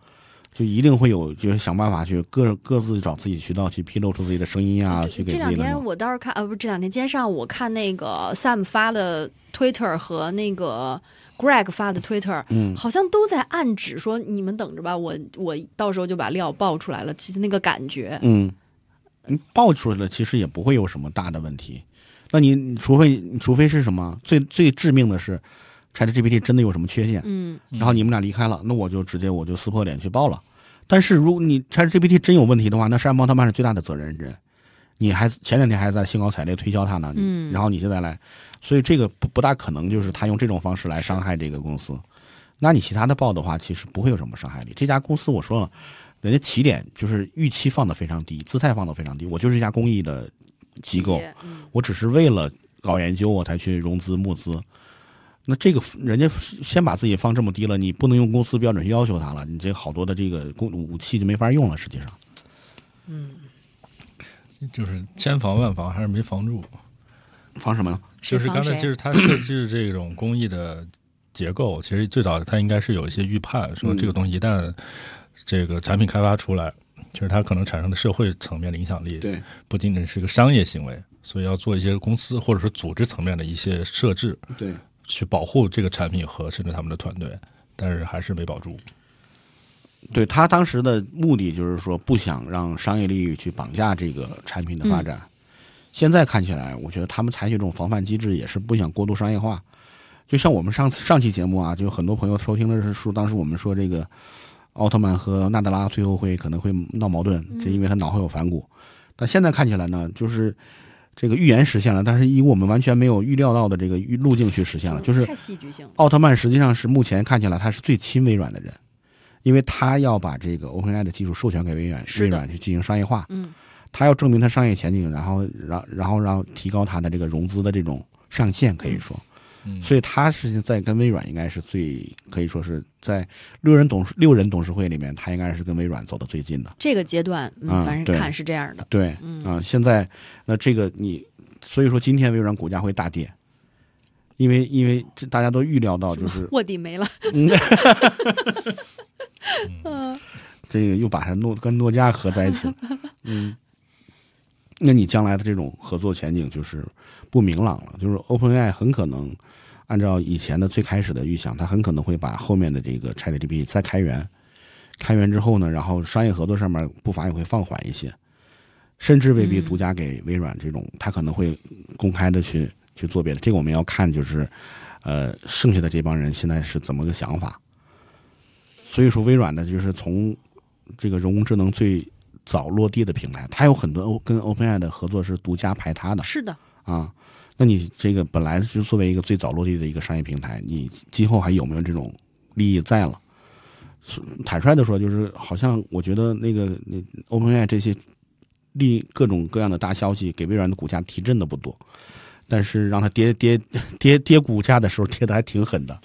[0.52, 11.02] 就一定会有，就是想办法去各各自找自己渠道去披露出自己的声音啊，去给这两天我倒是看，呃，不是这两天，今天上午我看那个 Sam 发的 Twitter 和那个
[11.36, 17.12] Greg 发的 Twitter，嗯，好像都在暗指说你们等着吧，我我到时候就把料爆出来了。
[17.14, 18.48] 其实那个感觉，嗯，
[19.52, 21.82] 爆出来了，其实也不会有什么大的问题。
[22.34, 25.40] 那你除非除非是什么最最致命的是。
[25.96, 27.22] ChatGPT 真的有什么缺陷？
[27.24, 30.42] 嗯，然后你们俩离开了，那我就直接我就撕破脸去报了。
[30.88, 34.34] 但是如果你 ChatGPT 真有问题的话，那山姆奥特曼是最大的责任人。
[34.98, 38.18] 你还前两天还在兴高采烈推销他呢，嗯，然后你现在来，
[38.60, 41.96] 所以这个不不大可能就是他用这种方式来伤害这个公司。
[42.58, 44.72] 那你其他的报的话，其实不会有什么伤害力。
[44.74, 45.70] 这家公司我说了，
[46.22, 49.26] 人家起点就是预期放的非常低，姿态放的非常低。
[49.26, 50.28] 我就是一家公益的
[50.82, 51.22] 机构，
[51.72, 54.60] 我只是为了搞研究我才去融资募资。
[55.46, 61.76] 那这个人家先把自己放这么低了，你不能用公司标准去要求他了，你这好多的这个工武器就没法用了。
[61.76, 62.10] 实际上，
[63.06, 63.30] 嗯，
[64.72, 66.64] 就是千防万防还是没防住。
[67.56, 68.00] 防什么？
[68.22, 70.84] 就是刚才就是他设置这种工艺的
[71.34, 74.74] 结构，其实最早他应该是有一些预判，说这个东西一旦
[75.44, 76.72] 这个产品开发出来，
[77.12, 84.74] 其实它可能产生的社会层面的影响力，对，不仅仅是一个商业行为，所以要做一些公司或者是组织层面的一些设置，对。
[85.06, 87.38] 去保护这个产品和甚至他们的团队，
[87.76, 88.74] 但是还是没保住。
[90.14, 95.20] 对他当时的目的就是说不想让商业利益去绑架这个产品的发展。
[95.92, 99.62] 现在看起来，我觉得他们采取这种防范机制也是不想过度商业化。
[100.26, 104.08] 就像我们上上期节目啊，就很多朋友收听的是说，当时我们说这个
[104.74, 108.64] 奥特曼和纳德拉最后会可能会闹矛盾，就因为他脑后有反骨。
[109.16, 110.54] 但现在看起来呢，就是。
[111.16, 115.88] 这个预言实现了，但是以我们完全没有预料到的这个路径去实现了，就是太戏剧性。
[115.94, 118.74] 奥特曼实际上是目前看起来他是最亲微软的人，
[119.44, 123.24] 因为他要把这个 OpenAI 的技术授权给微软，微软去进行商业化。
[123.28, 123.54] 嗯，
[123.92, 129.16] 他要证明他商业前景，然后让然后让提高他的这个融资的这种上限，可以说。
[129.82, 133.26] 所以他是在跟微软应该是最可以说是在
[133.62, 136.74] 六人董事六人董事会里面，他应该是跟微软走的最近的。
[136.78, 138.86] 这个阶段，嗯，反正看是这样的。
[138.90, 140.08] 对，啊，现在
[140.44, 141.24] 那这个你，
[141.62, 143.32] 所以说今天微软股价会大跌，
[144.36, 147.06] 因为因为这大家都预料到就是卧底没了。
[149.84, 150.16] 嗯，
[150.68, 152.74] 这个又把它诺跟诺基亚合在一起了。
[153.22, 153.54] 嗯，
[154.80, 156.84] 那你将来的这种合作前景就是
[157.34, 159.34] 不明朗了，就是 OpenAI 很可能。
[159.88, 164.24] 按照以前的最开始的预想，他很可能会把后面的这个 ChatGPT 再开源，
[165.00, 168.14] 开源之后呢，然后商业合作上面步伐也会放缓一些，
[169.00, 171.58] 甚至未必独家给微软这种，他可能会
[171.96, 173.40] 公开的去去做别的。
[173.40, 174.48] 这个我们要看，就是
[175.02, 177.60] 呃，剩下的这帮人现在是怎么个想法。
[178.84, 180.36] 所以说，微软呢，就是从
[180.96, 182.06] 这个人工智能最
[182.46, 186.22] 早落地的平台，它有很多跟 OpenAI 的合作是独家排他的。
[186.22, 187.12] 是的，啊。
[187.56, 192.12] 那你这个本来就作为一个最早落地的一个商业平台，你今后还有没有这种
[192.54, 193.20] 利益在了？
[194.44, 197.94] 坦率的说，就是好像我觉得那个那 OpenAI 这些
[198.72, 201.78] 利各种各样的大消息给微软的股价提振的不多，
[202.48, 203.56] 但是让它跌跌
[204.00, 205.96] 跌跌股价的时候跌的还挺狠的。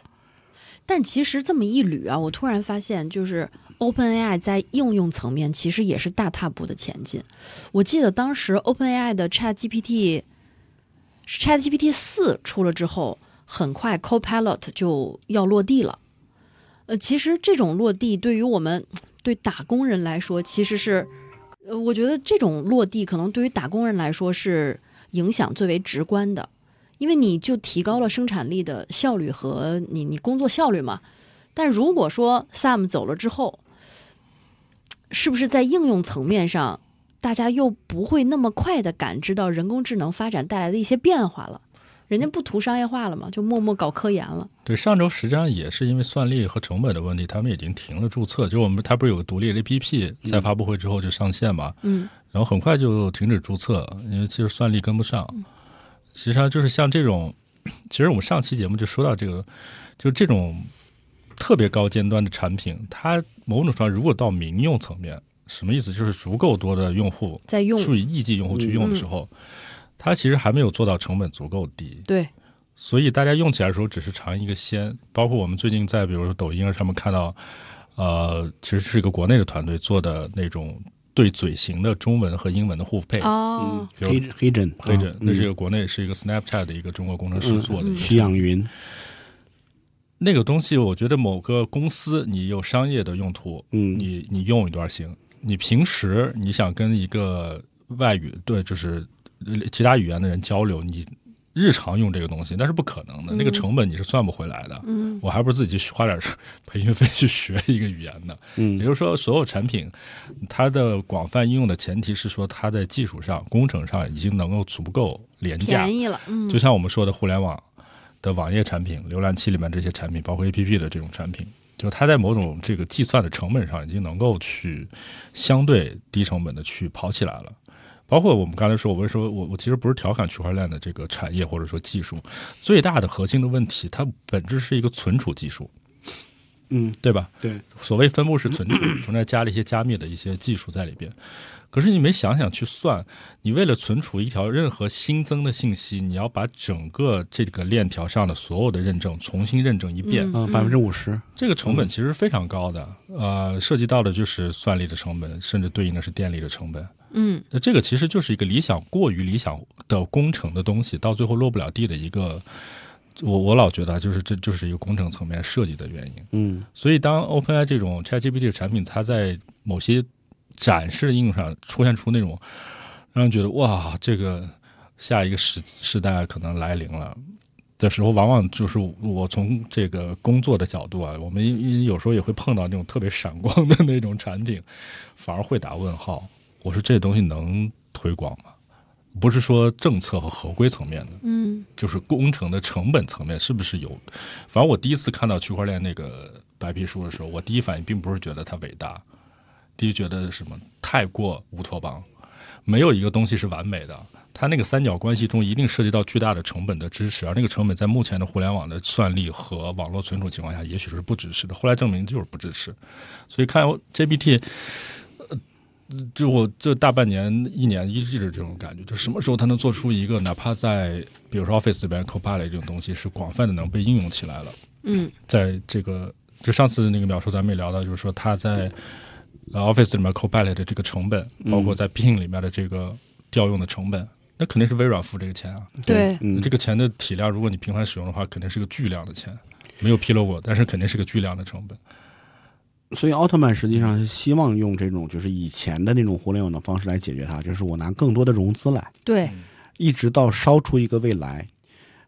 [0.85, 7.19] 但其实这么一捋啊，我突然发现，就是 OpenAI 在应用层面其实也是大踏步的前进。
[7.71, 10.21] 我记得当时 OpenAI 的 ChatGPT。
[11.37, 15.99] ChatGPT 四出了之后，很快 Copilot 就要落地了。
[16.87, 18.83] 呃，其实这种落地对于我们
[19.21, 21.07] 对打工人来说，其实是，
[21.67, 24.79] 呃，我觉得这种落地可能对于打工人来说是
[25.11, 26.49] 影响最为直观的，
[26.97, 31.01] 因为你就提高了生产力的效率和你你工作效率嘛。
[31.53, 33.59] 但如果说 Sam 走了之后，
[35.11, 36.79] 是不是在应用层面上？
[37.21, 41.59] 大家又不会那么快的感知到人工智能发展带来的一些变化了，
[42.07, 44.47] 人家不图商业化了嘛，就默默搞科研了。
[44.63, 48.47] 对，上周实际上也是因为算力和成本的问题，他们已经停了注册。
[48.47, 55.27] 就我们他不是有个独立的 APP，在发布会之后就上线嘛，嗯，然后很快就停止注册，因为其实算力跟不上。
[56.13, 57.33] 实际上就是像这种，
[57.89, 59.45] 其实我们上期节目就说到这个，
[59.97, 60.59] 就这种
[61.35, 65.21] 特别高尖端的产品，它某种程度上如果到民用层面。
[65.49, 65.91] 什么意思？
[65.91, 69.27] 就是足够多的用户在用，数以亿计用户去用的时候，
[69.97, 72.25] 它其实还没有做到成本足够低，对，
[72.75, 74.97] 所以大家用起来的时候只是尝一个鲜。
[75.11, 77.35] 包括我们最近在比如说抖音上面看到，
[77.95, 80.79] 呃，其实是一个国内的团队做的那种
[81.13, 83.19] 对嘴型的中文和英文的互配。
[83.19, 88.65] 哦，比如黑黑枕黑枕，那是一个个国内是一个 Snapchat 的一个中国工程师做的一个徐养云，
[90.19, 95.13] 那个东西，我觉得某个公司你有商业的用途，嗯你你用一段行。
[95.41, 97.61] 你平时你想跟一个
[97.97, 99.05] 外语对，就是
[99.45, 101.05] 呃其他语言的人交流，你
[101.53, 104.81] 日常用这个东西那是不可能的，那个成本你是算不回来的。
[104.85, 105.19] 嗯。
[105.21, 106.17] 我还不如自己去花点
[106.65, 108.37] 培训费去学一个语言呢。
[108.55, 108.77] 嗯。
[108.77, 109.91] 也嗯就是说，所有产品
[110.47, 117.61] 它的广泛应用的前提是说，它在技术上、工程上已经能够足够廉价，便宜了，嗯，就像我们说的互联网
[118.21, 121.45] 的网页产品、浏览器里面这些产品，包括 APP 的这种产品，
[121.79, 124.87] 就它在某种这个计算的成本上已经能够去
[125.33, 127.51] 相对低成本的去跑起来了。
[128.05, 132.17] 包括我们刚才说，我为什么我我其实不是调侃区块链的这个产业或者说技术，
[132.59, 135.69] 最大的核心的问题，它本质是一个存储技术，
[136.69, 137.29] 嗯，对吧？
[137.39, 141.11] 对，所谓分布式存储， 中间加了一些加密的一些技术在里边。
[141.69, 143.05] 可是你没想想去算，
[143.43, 152.87] 你为了存储一条任何新增的信息，你要把整个这个链条上的所有的认证重新认证一遍，嗯，百分之五十，这个成本其实非常高的。
[153.09, 156.87] 呃，涉及到的就是算力的成本，甚至对应的是电力的成本。
[157.11, 162.41] 嗯那这个其实就是一个理想过于理想的工程的东西，到最后落不了地的一个。
[163.21, 166.13] 我我老觉得啊就是这就是一个工程层面设计的原因。
[166.31, 170.01] 嗯所以，当 OpenAI 这种 ChatGPT 的产品，它在某些
[170.59, 172.37] 展示应用上出现出那种
[173.13, 174.47] 让人觉得哇，这个
[174.97, 177.15] 下一个时时代可能来临了
[177.77, 184.61] 的时候，往往就是我从这个工作的角度啊，我们有时候也会碰到那种特别闪光的那种产品，
[185.15, 186.27] 反而会打问号。
[186.61, 188.51] 我说这东西能推广吗？
[189.19, 193.89] 不是说政策和合规层面的，嗯就是工程的成本层面是不是有？
[194.47, 199.01] 反正我第一次看到区块链那个白皮书的时候，我第一反应并不是觉得它伟大，
[199.79, 202.03] 第一觉得什么太过乌托邦，
[202.65, 203.97] 没有一个东西是完美的。
[204.33, 211.55] 它那个三角关系中一定涉及到巨大的成本的支持，而那个成本在目前的互联网的算力和网络存储情况下，也许是不支持的。
[211.55, 212.75] 后来证明就是不支持，
[213.29, 214.41] 所以看 GPT。
[216.13, 224.51] 就我这大半年、一年一直这种感觉，就什么时候它能做出一个哪怕在比如说 Office 里边 Copilot 这种东西是广泛的能被应用起来了，
[224.83, 226.13] 嗯在这个
[226.43, 228.71] 就上次那个描述咱们也聊到，就是说它在呃
[229.53, 232.95] Office 里面 Copilot 的这个成本，包括在 Bing 里面的这个
[233.31, 234.07] 调用的成本，
[234.37, 235.61] 那肯定是微软付这个钱啊。
[235.85, 239.37] 对嗯这个钱的体量，如果你频繁使用的话，肯定是个巨量的钱，
[239.79, 241.77] 没有披露过，但是肯定是个巨量的成本。
[242.97, 249.29] 所以奥特曼实际上是希望用这种就是以前的那种互联网的方式来解决它，就是我拿更多的融资来，对，
[249.77, 251.47] 一直到烧出一个未来。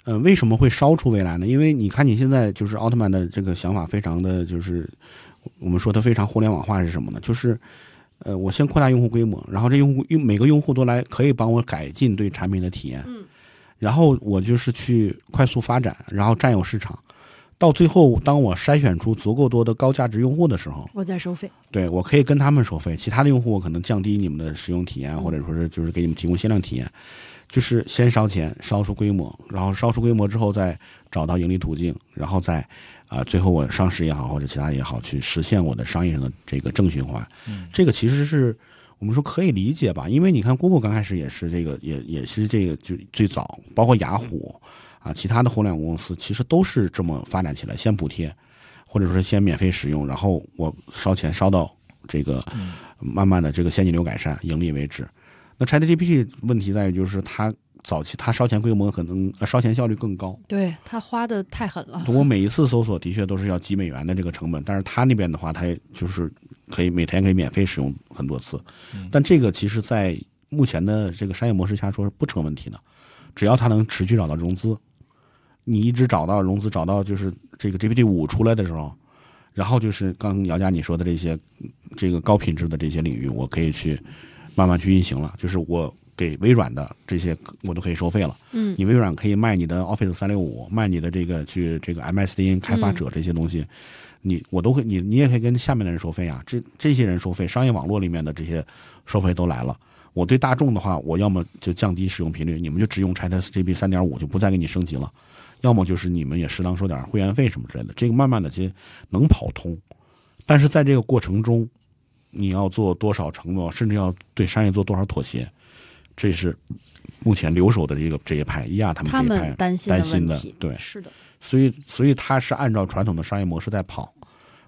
[0.03, 1.45] 呃，为什么会烧出未来呢？
[1.45, 4.89] 因为你看你现在就是奥特曼的这个想法非常的就是，
[5.59, 7.19] 我们说它非常互联网化是什么呢？
[7.21, 7.59] 就是，
[8.19, 13.23] 呃，我先扩大用户规模，然后这用户用每个用户都来可以帮我改进对产品的体验，嗯，
[13.79, 16.97] 然后我就是去快速发展，然后占有市场，
[17.57, 26.87] 到最后当我筛选出足够多的高价值用户的时候，我在收费，对我可以跟他们收费，其他的用户我可能降低你们的使用体验，或者说是就是给你们提供限量体验，
[27.49, 30.77] 就是先烧钱，烧出规模，然后烧出规模之后再
[31.09, 32.67] 找到盈利途径，然后再
[33.11, 37.21] 啊、最后我上市也好或者其他也好，去实现我的商业上的这个正循环。
[37.45, 38.57] 嗯这个其实是
[38.99, 44.55] 我们说可以理解吧，因为你看 Google 刚开始也是这个，也也是这个就最早，包括雅虎
[44.99, 48.33] 啊，其他的互联网公司其实都是这么发展起来，先补贴，
[48.87, 51.69] 或者说是先免费使用，然后我烧钱烧到
[52.07, 52.41] 这个
[52.99, 55.05] 慢慢的这个现金流改善，盈利为止。
[55.57, 66.31] 那 ChatGPT 问题在于就是它早期它烧钱规模可能呃烧钱效率更高，对他花的太狠了，我每一次搜索的确都是要几美元的这个成本，但是他那边的话，它就是
[66.69, 68.59] 可以每天可以免费使用很多次，
[69.11, 70.15] 但这个其实在
[70.49, 72.79] 目前的这个商业模式下说是不成问题的，
[73.33, 74.77] 只要它能持续找到融资，
[75.63, 78.93] 你一直找到融资，找到就是这个 GPT 五出来的时候，
[79.53, 81.37] 然后就是刚姚佳你说的这些
[81.97, 83.99] 这个高品质的这些领域，我可以去
[84.53, 85.91] 慢慢去运行了，就是我。
[86.21, 93.65] 给微软的这些我都可以收费了，嗯你微软可以卖你的 Office 三六五，卖你的这个去这个 MSDN 开发者这些东西，
[94.21, 96.43] 你我都会，你你也可以跟下面的人收费啊。
[96.45, 98.63] 这这些人收费，商业网络里面的这些
[99.07, 99.75] 收费都来了。
[100.13, 105.11] 我对大众的话，我要么就降低使用频率，你们就只用 ChatGPT 三点五，就不再给你升级了；
[105.61, 107.93] 要么就是你们也适当收点会员费什么之类的。
[107.95, 108.71] 这个慢慢的其实
[109.09, 109.75] 能跑通，
[110.45, 111.67] 但是在这个过程中，
[112.29, 115.49] 你要做多少承诺，甚至要对商业做多少妥协，
[116.15, 116.57] 这是
[117.23, 124.13] 目前留守的这个这一派，伊亚他们这一派担心担心的，对，是的，所以所以他是按照传统的商业模式在跑。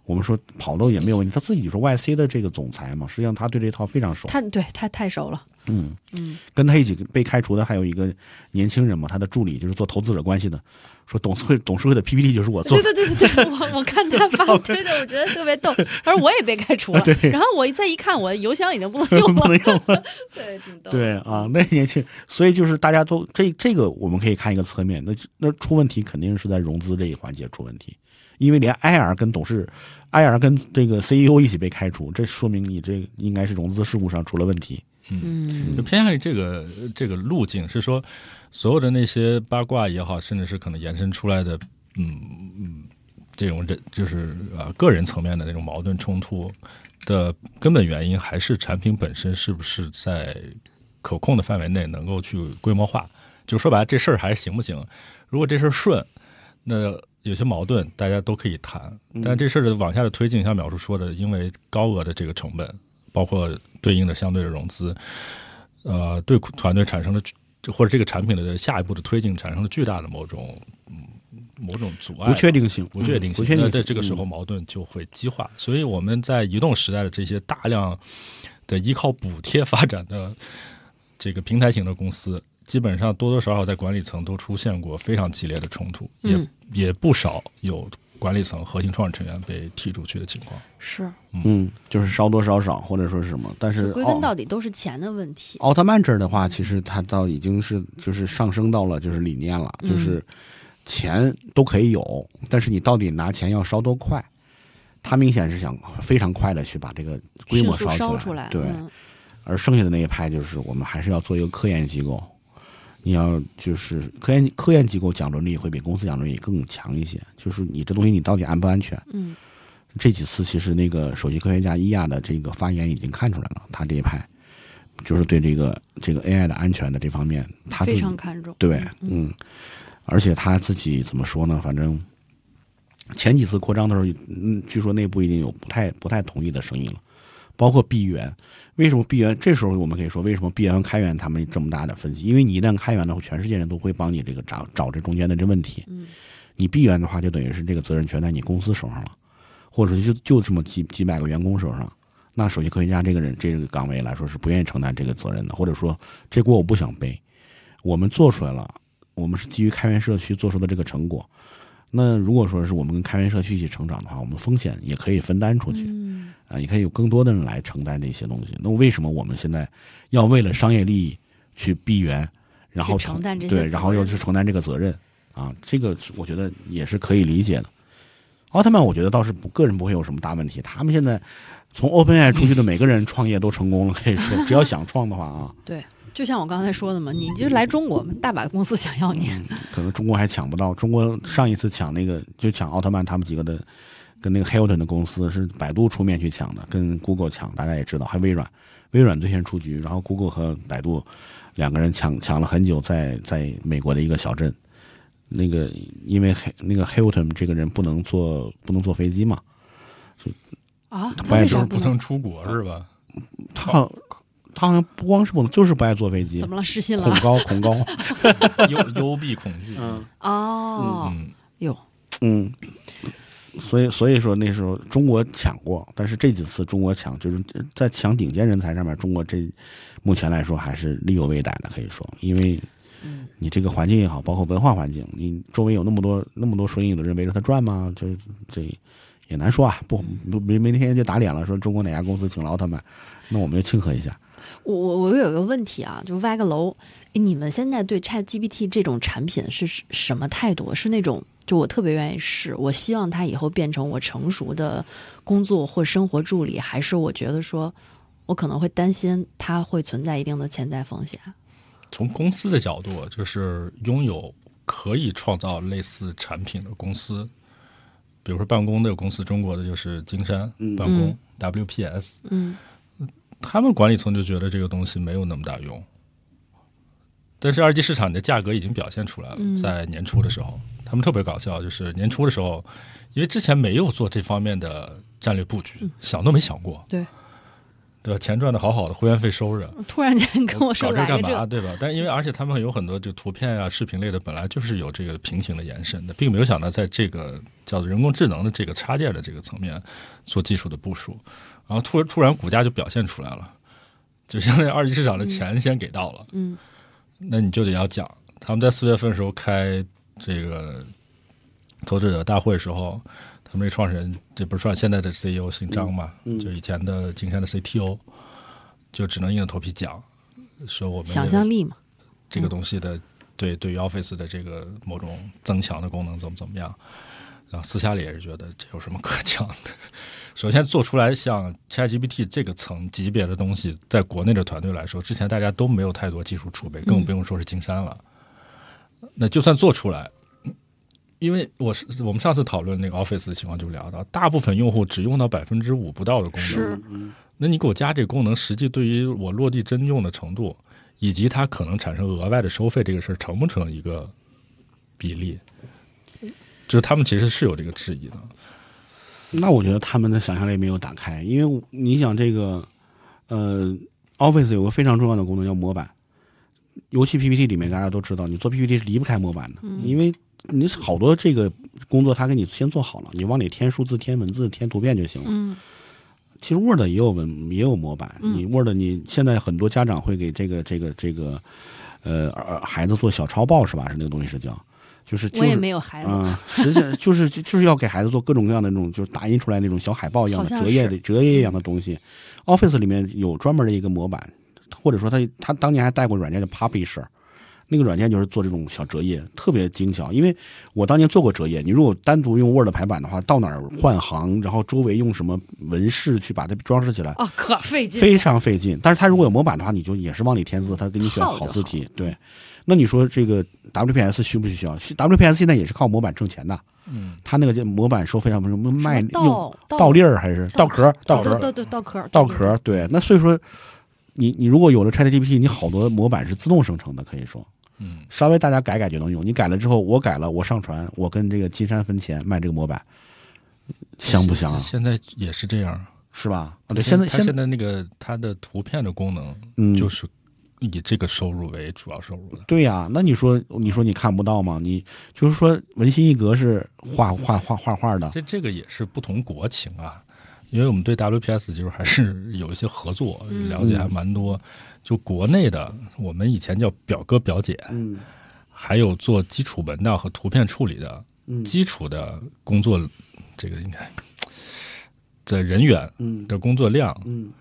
[0.05, 4.27] 我们说跑路也没有问题，他自己就是 YC 的这个总裁嘛，实际上他对这套非常熟。
[4.27, 8.13] 他对他太熟了，嗯嗯，跟他一起被开除的还有一个
[8.51, 10.61] 年轻人嘛，他的助理就是做投资者关系的，
[11.07, 12.93] 说董事会董事会的 PPT 就是我做对的。
[12.93, 15.73] 对对对对，我我看他发推的，我觉得特别逗。
[16.03, 20.03] 他说我也被开除了，对然后我再一看，我邮箱已经不能用 不能，用了，
[20.35, 20.91] 对，挺逗。
[20.91, 27.95] 对啊，那年轻，所以就是大家都这这个我们可以看一个侧面，那那出问题肯定是在融资这一环节出问题，
[28.37, 29.67] 因为连 IR 跟董事
[30.11, 34.83] ，IR 跟这个 CEO 一起被开除，这说明你这应该是融资事故上出了问题。
[35.09, 36.65] 嗯就偏向于这个
[36.95, 38.01] 这个路径，是说
[38.51, 41.59] 所有的那些八卦也好，甚至是可能延伸出来的，
[41.97, 42.21] 嗯
[42.57, 42.83] 嗯，
[43.35, 46.49] 这种这就是呃个人层面的那种矛盾冲突
[47.05, 50.37] 的根本原因，还是产品本身是不是在
[51.01, 53.05] 可控的范围内能够去规模化？
[53.45, 54.81] 就说白了，这事儿还是行不行？
[55.27, 56.01] 如果这事儿顺，
[56.63, 62.69] 那有些矛盾大家都可以谈，但这事儿的往下的推进，像淼叔说的，因为高额的这个成本，
[63.11, 63.49] 包括
[63.81, 64.95] 对应的相对的融资，
[65.83, 67.21] 呃，对团队产生了
[67.71, 71.07] 或者这个产品的下一步的推进产生了巨大的某种嗯
[71.59, 73.65] 某种阻碍，不确定性，不确定性，嗯不确定性。
[73.65, 75.49] 那在这个时候矛盾就会激化。
[75.55, 77.97] 所以我们在移动时代的这些大量
[78.67, 80.35] 的依靠补贴发展的
[81.17, 82.41] 这个平台型的公司，
[82.73, 90.59] 基本上多多少少在管理层都出现过非常激烈的冲突，嗯也也不少有管理层核心创始成员被踢出去的情况。
[90.79, 91.07] 是，
[91.45, 95.59] 嗯，就是烧多烧少，或者说是什么，但是归根到底都是钱的问题。
[95.59, 100.19] 奥特曼这儿的话，其实它倒已经是就是上升到了就是理念了，嗯就是
[100.83, 104.25] 钱都可以有，但是你到底拿钱要烧多快？
[105.03, 108.89] 他明显是想非常快的去把这个规模烧出来，对，嗯
[109.43, 112.23] 而剩下的那一派就是我们还是要做一个科研机构，
[113.03, 118.99] 你要就是科研科研机构讲伦理会比公司讲伦理更强一些，就是你这东西你到底安不安全？
[119.11, 119.35] 嗯
[119.99, 124.27] 这几次其实那个首席科学家伊亚的这个发言已经看出来了，他这一派
[125.05, 128.55] 就是对这个这个 AI 的安全的这方面，他非常看重。
[128.57, 129.31] 对，嗯，
[130.05, 131.61] 而且他自己怎么说呢？
[131.61, 132.01] 反正
[133.15, 136.99] 前几次扩张的时候，嗯，据说内部已经有不太不太同意的声音了，
[137.55, 138.33] 包括闭源。
[138.75, 139.37] 为什么闭源？
[139.37, 142.25] 这时候我们可以说，为什么闭源和开源他们这么大的分歧？
[142.25, 145.83] 因为你一旦开源的话，全世界人都会帮你这个找找这中间的这问题。
[145.87, 146.07] 嗯
[146.55, 149.11] 你闭源的话，就等于是这个责任全在你公司手上了，
[149.71, 151.91] 或者就就这么几几百个员工手上。
[152.35, 155.99] 那首席科学家这个人这个岗位来说是不愿意承担这个责任的，或者说
[156.29, 157.19] 这锅我不想背。
[157.81, 158.71] 我们做出来了，
[159.15, 161.27] 我们是基于开源社区做出的这个成果。
[161.95, 168.57] 那如果说是我们跟开源社区一起成长的话，我们风险也可以分担出去嗯啊，也可以有更多的人来承担这些东西。
[168.59, 169.69] 那为什么我们现在
[170.09, 171.15] 要为了商业利益
[171.53, 172.27] 去闭源，
[172.71, 174.91] 然后承担对，然后要去承担这个责任
[175.33, 175.53] 啊？
[175.61, 177.65] 这个我觉得也是可以理解的。
[178.49, 180.61] 奥特曼，我觉得倒是不个人不会有什么大问题。
[180.61, 181.21] 他们现在
[181.73, 185.83] 从 OpenAI 出去的每个人创业都成功了，可以说 只要想创的话啊，对，
[186.13, 189.29] 就像我刚才说的嘛，你就来中国，大把公司想要你。
[189.71, 190.73] 可能中国还抢不到。
[190.73, 193.59] 中国上一次抢那个就抢奥特曼他们几个的，
[194.21, 198.47] 跟那个 Hilton 的公司是百度出面去抢的，跟 Google 抢，大家也知道，还微软，
[198.91, 201.03] 微软最先出局，然后 Google 和百度
[201.55, 204.53] 两个人抢抢了很久在，在美国的一个小镇。
[205.35, 205.71] 那个
[206.05, 209.39] 因为黑那个 Hilton 这个人不能坐不能坐飞机嘛，
[210.89, 212.85] 啊，不爱就是那为啥不不能出国是吧？
[213.55, 213.91] 他好
[214.53, 216.39] 他好像不光是不能，就是不爱坐飞机。
[216.39, 216.63] 怎，么了？
[216.63, 217.03] 失信了？
[217.03, 217.75] 恐高恐高，
[218.69, 219.75] 幽幽闭恐惧。
[219.79, 220.03] 嗯。
[220.19, 221.77] 哦，嗯，哟，
[222.21, 222.51] 嗯，
[223.59, 227.43] 所以所以说那时候中国抢过，但是这几次中国抢就是
[227.75, 229.49] 在抢顶尖人才上面，中国这
[230.01, 232.59] 目前来说还是力有未逮的，可以说，因为
[233.03, 233.27] 嗯。
[233.39, 237.91] 你这个环境也好，包括文化环境，你周围有那么多那么多水影的人围着他转吗？
[237.93, 238.61] 就是这
[239.27, 239.97] 也难说啊，不
[240.31, 242.81] 不明明天就打脸了，说中国哪家公司请了奥特曼，
[243.33, 244.15] 那我们就庆贺一下。
[244.63, 246.75] 我我我有个问题啊，就歪个楼，
[247.13, 250.75] 你们现在对 Chat GPT 这种产品是是什么态度？
[250.75, 254.85] 是那种就我特别愿意试，我希望它以后变成我成熟的
[255.23, 257.73] 工作或生活助理，还是我觉得说
[258.25, 261.19] 我可能会担心它会存在一定的潜在风险？
[261.91, 264.33] 从公司的角度，就是拥有
[264.65, 267.27] 可以创造类似产品的公司，
[268.23, 272.55] 比如说办公的公司，中国的就是金山办公、WPS，嗯
[273.43, 275.83] 他们管理层就觉得这个东西没有那么大用。
[277.37, 282.63] 但是二级市场的价格已经表现出来了，嗯在年初的时候，他们特别搞笑，就是年初的时候，
[283.13, 287.05] 因为之前没有做这方面的战略布局，想都没想过，对，
[288.01, 288.17] 对吧？
[288.17, 291.45] 钱赚的好好的，会员费收着，突然间跟我说搞这干嘛？
[291.45, 291.75] 对吧？
[291.77, 299.81] 但因为而且他们有很多就图片啊、视频类的，本来就是有这个平行的延伸的，并没有想到在这个叫做人工智能的这个插件的这个层面
[300.23, 301.19] 做技术的部署，
[301.67, 303.53] 然后突然突然股价就表现出来了，
[304.27, 306.57] 就相当于二级市场的钱先给到了，嗯。
[307.25, 308.05] 那你就得要讲，
[308.37, 309.85] 他们在四月份的时候开
[310.19, 310.85] 这个
[311.85, 312.99] 投资者大会的时候，
[313.45, 317.97] 他们这创始人，这不是创现在的 CEO 姓张嘛，嗯就以前的今天的 CTO，
[318.91, 320.03] 就只能硬着头皮讲，
[320.67, 321.77] 说我们想象力嘛，
[322.29, 322.99] 这个东西的
[323.37, 326.75] 对对于 Office 的这个某种增强的功能怎么怎么样，
[327.49, 329.71] 然后私下里也是觉得这有什么可讲的。
[330.35, 337.95] 首先做出来像 ChatGPT 这个层级别的东西，在国内的团队来说，之前大家都没有太多技术储备，更不用说是金山了。
[339.13, 340.09] 那就算做出来，
[341.19, 346.81] 因为我是我们上次讨论那个 Office 的情况就聊到，大部分用户只用到百分之五不到的功能，是
[347.37, 350.55] 那你给我加这个功能，实际对于我落地真用的程度，
[350.97, 354.09] 以及它可能产生额外的收费这个事儿，成不成一个
[354.97, 355.37] 比例？
[356.67, 358.15] 就是他们其实是有这个质疑的。
[359.31, 362.67] 那我觉得他们的想象力没有打开，因为你想这个，
[363.27, 363.75] 呃
[364.17, 365.89] ，Office 有个非常重要的功能叫模板，
[366.89, 370.13] 尤其 PPT 里面大家都知道，你做 PPT 是离不开模板的，因为
[370.49, 371.51] 你好多这个
[371.87, 375.27] 工作他给你先做好了，你往里添数字、添文字、添图片就行了。
[375.31, 375.55] 嗯
[376.41, 381.41] 其实 Word 也有文也有模板，嗯你 Word 你现在很多家长会给这个这个这个
[382.03, 383.87] 呃儿孩子做小抄报是吧？
[383.87, 384.53] 是那个东西是叫，
[385.05, 391.97] 就是就我也是没有孩子，嗯，实际上就是就就是要给孩子做各种各样的那种，就是打印出来那种小海报一样的折页的折页一样的东西。
[392.45, 394.31] Office 里面有专门的一个模板，
[394.81, 397.03] 或者说他他当年还带过软件叫 Publisher，
[397.67, 400.11] 那个软件就是做这种小折页，特别精巧。
[400.11, 400.35] 因为
[400.73, 408.77] 我当年做过折页，你如果单独用 Word 排版的话，到哪儿换行，然后周围用什么纹饰去把它装饰起来，哦，可费劲，非常费劲。
[408.83, 411.87] 但是它如果有模板的话，你就也是往里填字，它给你选好好字体。
[411.95, 412.13] 对，
[412.65, 413.43] 那你说这个
[413.73, 416.59] WPS 需不需要？WPS 现在也是靠模板挣钱的。
[416.85, 420.93] 嗯，它那个模板收费上不是卖什么用倒倒倒粒儿还是倒壳？
[421.05, 422.57] 倒壳对，对对，倒壳，倒壳。
[422.63, 423.39] 对，那所以说，
[424.13, 427.45] 你你如果有了 ChatGPT，你好多模板是自动生成的，可以说，
[427.77, 429.25] 嗯，稍微大家改改就能用。
[429.25, 432.81] 你改了之后，我改了，我上传，我跟这个金山分钱卖这个模板，
[433.97, 434.57] 香不香啊？
[434.59, 435.79] 现在也是这样。
[436.15, 436.55] 是吧？
[436.67, 440.05] 啊，对，现在现现在那个它的图片的功能，嗯，就是
[440.63, 442.43] 以这个收入为主要收入的。
[442.47, 444.59] 对呀、那你说你说你看不到吗？
[444.61, 444.83] 你
[445.13, 450.03] 就是说文心一格是画画画画画的，这这个也是不同国情啊，
[450.49, 454.39] 因为我们对 WPS 就是还是 有一些合作，嗯了解还蛮多。
[454.83, 457.97] 就国内的，我们以前叫表哥表姐，嗯
[458.49, 462.77] 还有做基础文档和图片处理的嗯基础的工作，
[463.37, 463.89] 这个应该
[465.25, 467.31] 的人员嗯的工作量嗯，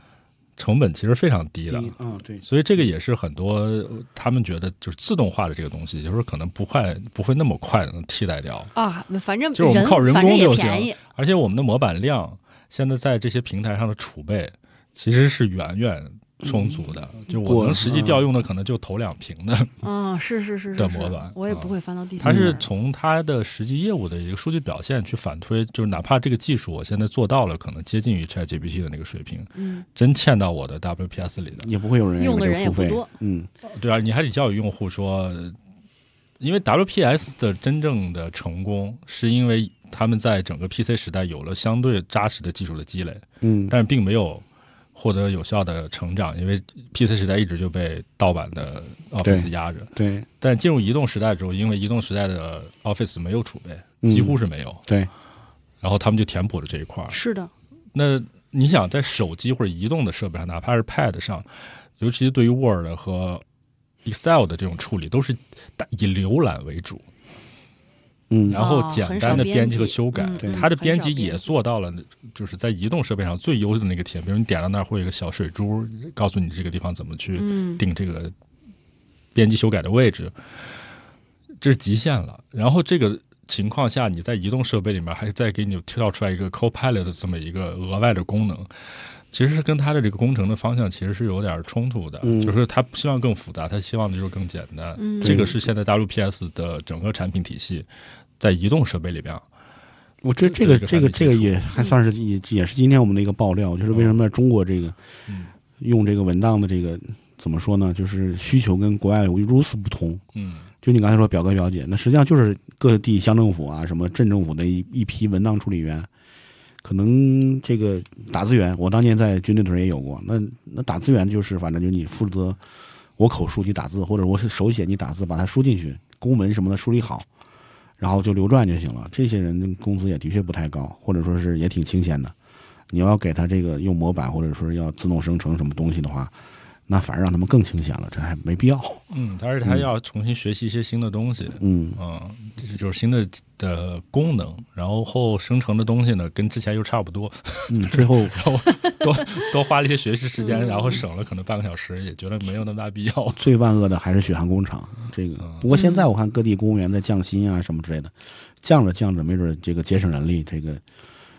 [0.62, 1.82] 成本其实非常低的。
[1.82, 3.84] 一啊对，所以这个也是很多呃
[4.14, 8.64] 他们觉得就是自动化的这个东西，就是可能不快不会那么快能替代掉。
[8.74, 12.38] 啊，反正就是我们靠人工就行，而且我们的模板量
[12.70, 14.48] 现在在这些平台上的储备
[14.92, 16.08] 其实是远远
[16.42, 19.54] 充足的，就我过能实际调用的可能就头两瓶的。
[19.80, 21.32] 啊，是是是的模板啊。
[21.34, 22.40] 我也不会翻到第它三页。
[22.40, 33.46] 是从它的实际业务的一个数据表现去反推，就是哪怕这个技术我现在做到了，可能接近于 ChatGPT 的那个水平，嗯，真嵌到我的 WPS 里的，也不会有人用的为这个付费人也不多，嗯。
[33.80, 35.32] 对啊，你还得教育用户说，
[36.38, 43.68] 因为 WPS 的真正的成功，是因为他们在整个 PC 时代有了相对扎实的技术的积累，嗯。
[43.70, 44.42] 但是并没有
[45.02, 46.56] 获得有效的成长，因为
[46.92, 48.80] PC 时代一直就被盗版的
[49.10, 49.84] Office 压着。
[49.96, 54.98] 对但进入移动时代之后，因为移动时代的 Office 没有储备，嗯几乎是没有，对，
[55.80, 57.10] 然后他们就填补了这一块儿。
[57.10, 57.50] 是的，
[57.92, 58.22] 那
[58.52, 61.44] 你想在手机或者移动的设备上，哪怕是 Pad 上，
[61.98, 63.40] 尤其是对于 Word 和
[64.04, 65.36] Excel 的这种处理，都是
[65.90, 67.02] 以浏览为主，
[68.32, 70.28] 嗯然后简单的编编辑和修改
[70.58, 71.92] 它的编辑也做到了，
[72.34, 74.24] 就是在移动设备上最优的那个体验。
[74.24, 78.32] 比如你点到那儿会有一个小水珠，告诉你这个地方怎么去嗯，定这个
[79.32, 80.32] 编辑修改的位置，
[81.60, 82.42] 这是极限了。
[82.50, 83.18] 然后这个
[83.48, 88.56] 情况下，你在移动设备里面还再给你跳出来一个 Copilot 的这么一个额外的功能，
[89.30, 92.20] 其实是跟它的这个工程的方向其实是有点冲突的。
[92.22, 94.94] 嗯就是他不希望更复杂，他希望的就是更简单。
[94.98, 97.84] 嗯这个是现在 WPS 的整个产品体系
[98.42, 99.32] 在移动设备里边。
[100.22, 104.92] 我这这个这个这个也还算是也也是今天我们的一个爆料，就是为什么中国这个
[105.28, 105.46] 嗯
[105.78, 106.98] 用这个文档的这个
[107.36, 107.94] 怎么说呢？
[107.94, 110.18] 就是需求跟国外有如此不同。
[110.34, 116.02] 嗯就你刚才说表哥表姐，那实际上就是各地乡政府啊、什么镇政府的一一批文档处理员，
[116.82, 120.20] 可能这个打字员，我当年在军队的时候也有过。
[120.26, 122.52] 那那打字员就是，反正就你负责
[123.16, 127.22] 我口述你打字，或者我是手写你打字，把它输进去，公文什么的梳理好，
[128.02, 129.08] 然后就流转就行了。
[129.12, 132.28] 这些人工资也的确不太高，或者说是也挺清闲的。
[132.90, 136.28] 你要给他这个用模板，或者说是要自动生成什么东西的话，
[136.92, 138.78] 那反而让他们更清闲了，这还没必要。
[139.14, 142.20] 嗯，而且他要重新学习一些新的东西，嗯嗯，
[142.54, 143.26] 这就是新的
[143.56, 147.32] 的功能，然后后生成的东西呢，跟之前又差不多，
[147.70, 148.60] 嗯，最后 然后
[149.00, 149.16] 多
[149.54, 153.12] 多花了一些学习时间，然后省了可能半个小时，也觉得没有那么大必要。
[153.36, 154.86] 最万恶的还是血汗工厂。
[155.10, 158.12] 这个不过现在我看各地公务员在降薪啊什么之类的，
[158.60, 160.76] 降着降着，没准这个节省人力，这个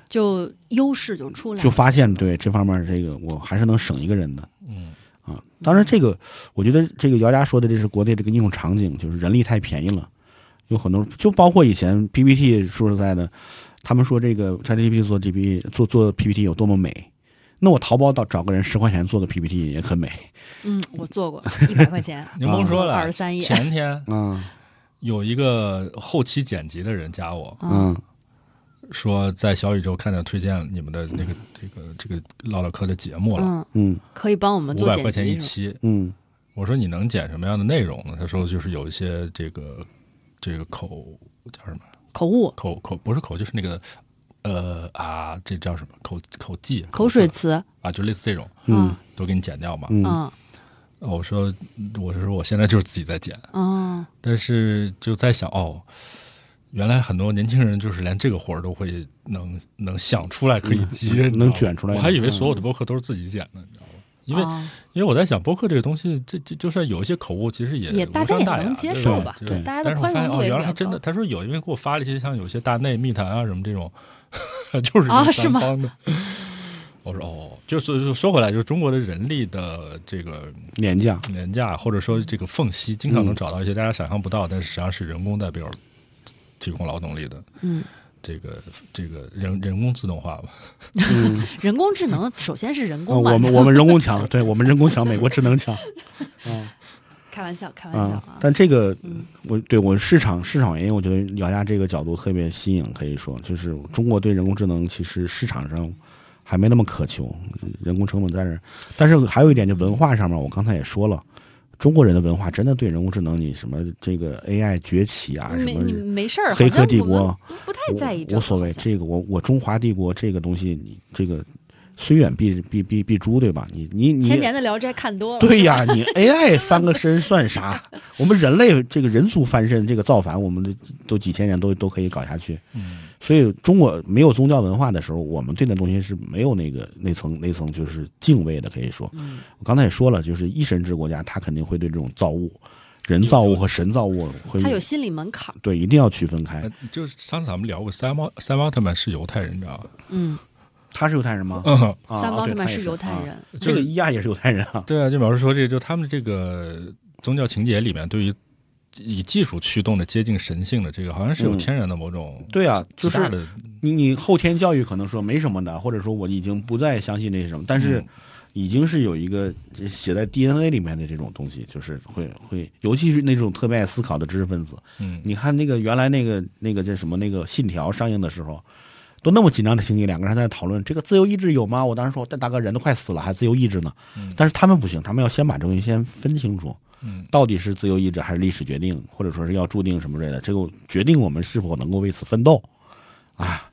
[0.10, 1.64] 就优势就出来了。
[1.64, 4.92] 就发现对这方面这个我还是能省一个人的嗯
[5.24, 5.42] 啊。
[5.62, 6.18] 当然，这个
[6.54, 10.08] 我觉得这个姚佳说的这是国内这个应用场景，就是人力太便宜了，
[10.68, 13.30] 有很多就包括以前 PPT，说实在的，
[13.82, 17.12] 他们说这个 ChatGPT 做 GPT 做做 PPT 有多么美。
[17.60, 20.12] 那我淘宝到找个人十块钱做的 PPT 也很美
[20.64, 23.42] 嗯，我做过一百块钱，您甭说了，二十三页。
[23.42, 24.44] 前天嗯
[25.00, 28.02] 有一个后期剪辑的人加我嗯嗯
[28.92, 34.00] 说，在小宇宙看见推荐你们的那个这个这个唠唠嗑的节目了，嗯，嗯。
[34.14, 35.46] 可以帮我们做剪五百块钱一是吧。
[35.46, 35.78] 期。
[35.82, 36.14] 嗯。
[36.54, 38.16] 我说你能剪什么样的内容呢？
[38.20, 39.86] 他说就是有一些这个
[40.40, 41.08] 这个口
[41.52, 41.80] 叫什么？
[42.12, 43.82] 口误、口口不是口就是那个
[44.44, 45.96] 呃啊这叫什么？
[46.04, 47.64] 口口技口水词词。
[47.82, 48.96] 啊，就类似这种嗯。
[49.16, 49.88] 都给你剪掉嘛。
[49.90, 50.04] 嗯。
[50.06, 50.32] 嗯。
[51.00, 51.54] 我说
[52.00, 55.82] 我说我现在就是自己在剪，嗯但是就在想哦。
[56.74, 63.90] 原来很多年轻人就是连这个活儿都会能能想出来可以接，能卷出来我还以为所有的播客都是自己剪的，你知道吗？
[64.26, 69.62] 因为啊因为我在想，播客这个东西，这这就算有一些口误，其实也也无大家也能伤大雅对接受吧对对。
[69.64, 73.92] 大家的但是我发现哦，宽容度也原来还真的，他说有，因为给我发了一些像有些大内密谈啊什么这种，
[74.82, 75.92] 就是第啊是吗三方的。
[77.04, 81.20] 我说哦，就是说回来，就是中国的人力的这个廉价。
[81.34, 83.36] 廉价，或者说这个缝隙，经常能嗯。
[83.36, 85.70] 找到一些大家想象不到，但是实际上是人工代表
[86.64, 87.84] 提供劳动力的嗯，
[88.22, 90.44] 这个这个人人工自动化吧。
[90.94, 91.44] 嗯。
[91.60, 95.76] 人工智能首先是人呃，工嘛，我们我们人工强，对我们人工强，美国智能强，
[96.48, 96.68] 嗯
[97.30, 98.38] 开玩笑，开玩笑啊啊。。
[98.40, 105.92] 但这个嗯我对我市场市场原因，我觉得姚家这个角度特别新颖，可以说就是中国对人工智能其实市场上
[106.44, 107.36] 还没那么渴求，
[107.84, 108.60] 人工成本在这儿。
[108.96, 111.22] 但是还有一点，就文化上面，我刚才也说了。
[111.80, 118.72] 中国人的文化真的对人工智能，你什么这个 AI 崛起啊，什么没你没事儿，黑客帝国不太在意，无所谓。
[118.74, 121.44] 这个我我中华帝国这个东西，你这个
[121.96, 123.68] 虽远必必必必诛，对吧？
[123.72, 127.82] 你你你千年的《聊斋》看多了，对呀， 你 AI 翻个身算啥？
[128.18, 130.76] 我们人类这个人族翻身，这个造反，我们的
[131.08, 132.60] 都几千年都都可以搞下去。
[132.74, 138.70] 嗯，所以中国没有宗教文化的时候，我们对那东西是没有那个那层那层就是敬畏的。
[138.70, 142.52] 可以说，嗯我刚才也说了，就是一神制国家，他肯定会对这种造物、
[143.08, 145.54] 人造物和神造物会他有心理门槛。
[145.62, 146.72] 对一定要区分开呃。
[146.92, 149.90] 就是上次咱们聊过，三奥三奥特曼是犹太人，你知道吧？
[150.10, 150.38] 嗯，
[150.94, 151.64] 他是犹太人吗？
[151.66, 151.74] 嗯，
[152.08, 154.84] 啊三毛对他也特曼是犹太啊人，这个伊亚也是犹太人啊。
[154.88, 156.82] 对啊，就表示说这个，就他们这个
[157.22, 158.34] 宗教情节里面，对于
[158.98, 163.20] 以技术驱动的接近神性的这个，好像是有嗯天然的某种对啊，就是
[163.82, 168.08] 你你后天教育可能说没什么的，或者说我已经不再相信那些什么，但是嗯
[168.54, 169.52] 已经是有一个
[169.90, 174.78] 写在 DNA 里面的这种东西，就是会会，尤其是那种特别爱思考的知识分子。
[175.00, 178.64] 嗯，你看那个原来那个那个叫什么那个信条上映的时候，
[179.24, 181.84] 都那么紧张的情景，两个人在那讨论这个自由意志有吗？
[181.84, 183.92] 我当时说，但大哥人都快死了，还自由意志呢。
[184.18, 186.76] 嗯但是他们不行，他们要先把这东西先分清楚。
[187.02, 192.62] 嗯到底是自由意志还是历史决定，或者说是要注定什么之类的，这个决定我们是否能够为此奋斗
[193.36, 193.70] 啊。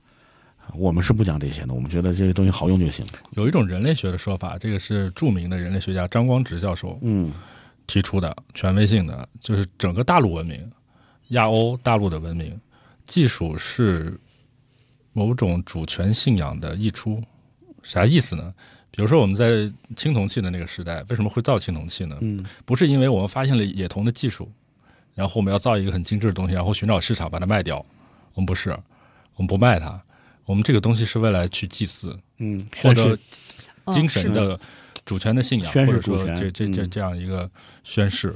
[0.76, 3.04] 我们是不讲这些的，我们觉得这些东西好用就行。
[3.32, 7.32] 有一种人类学的说法，这个是著名的人类学家张光直教授嗯
[7.88, 10.70] 提出的，权威性的，就是整个大陆文明、
[11.28, 12.56] 亚欧大陆的文明，
[13.04, 14.16] 技术是
[15.12, 17.22] 某种主权信仰的溢出。
[17.82, 18.52] 啥意思呢？
[18.90, 22.18] 比如说我们在青铜器的那个时代，为什么会造青铜器呢？
[22.20, 24.50] 嗯不是因为我们发现了冶铜的技术，
[25.14, 27.78] 然后我们要造一个很精致的东西，然后寻找市场把它卖掉。
[28.34, 28.70] 我们不是，
[29.36, 30.02] 我们不卖它，
[30.44, 33.18] 我们这个东西是为了去祭祀，嗯，获得宣誓
[33.86, 34.60] 嗯精神的
[35.04, 37.50] 主权的信仰，宣或者说这这这嗯这样一个
[37.82, 38.34] 宣誓。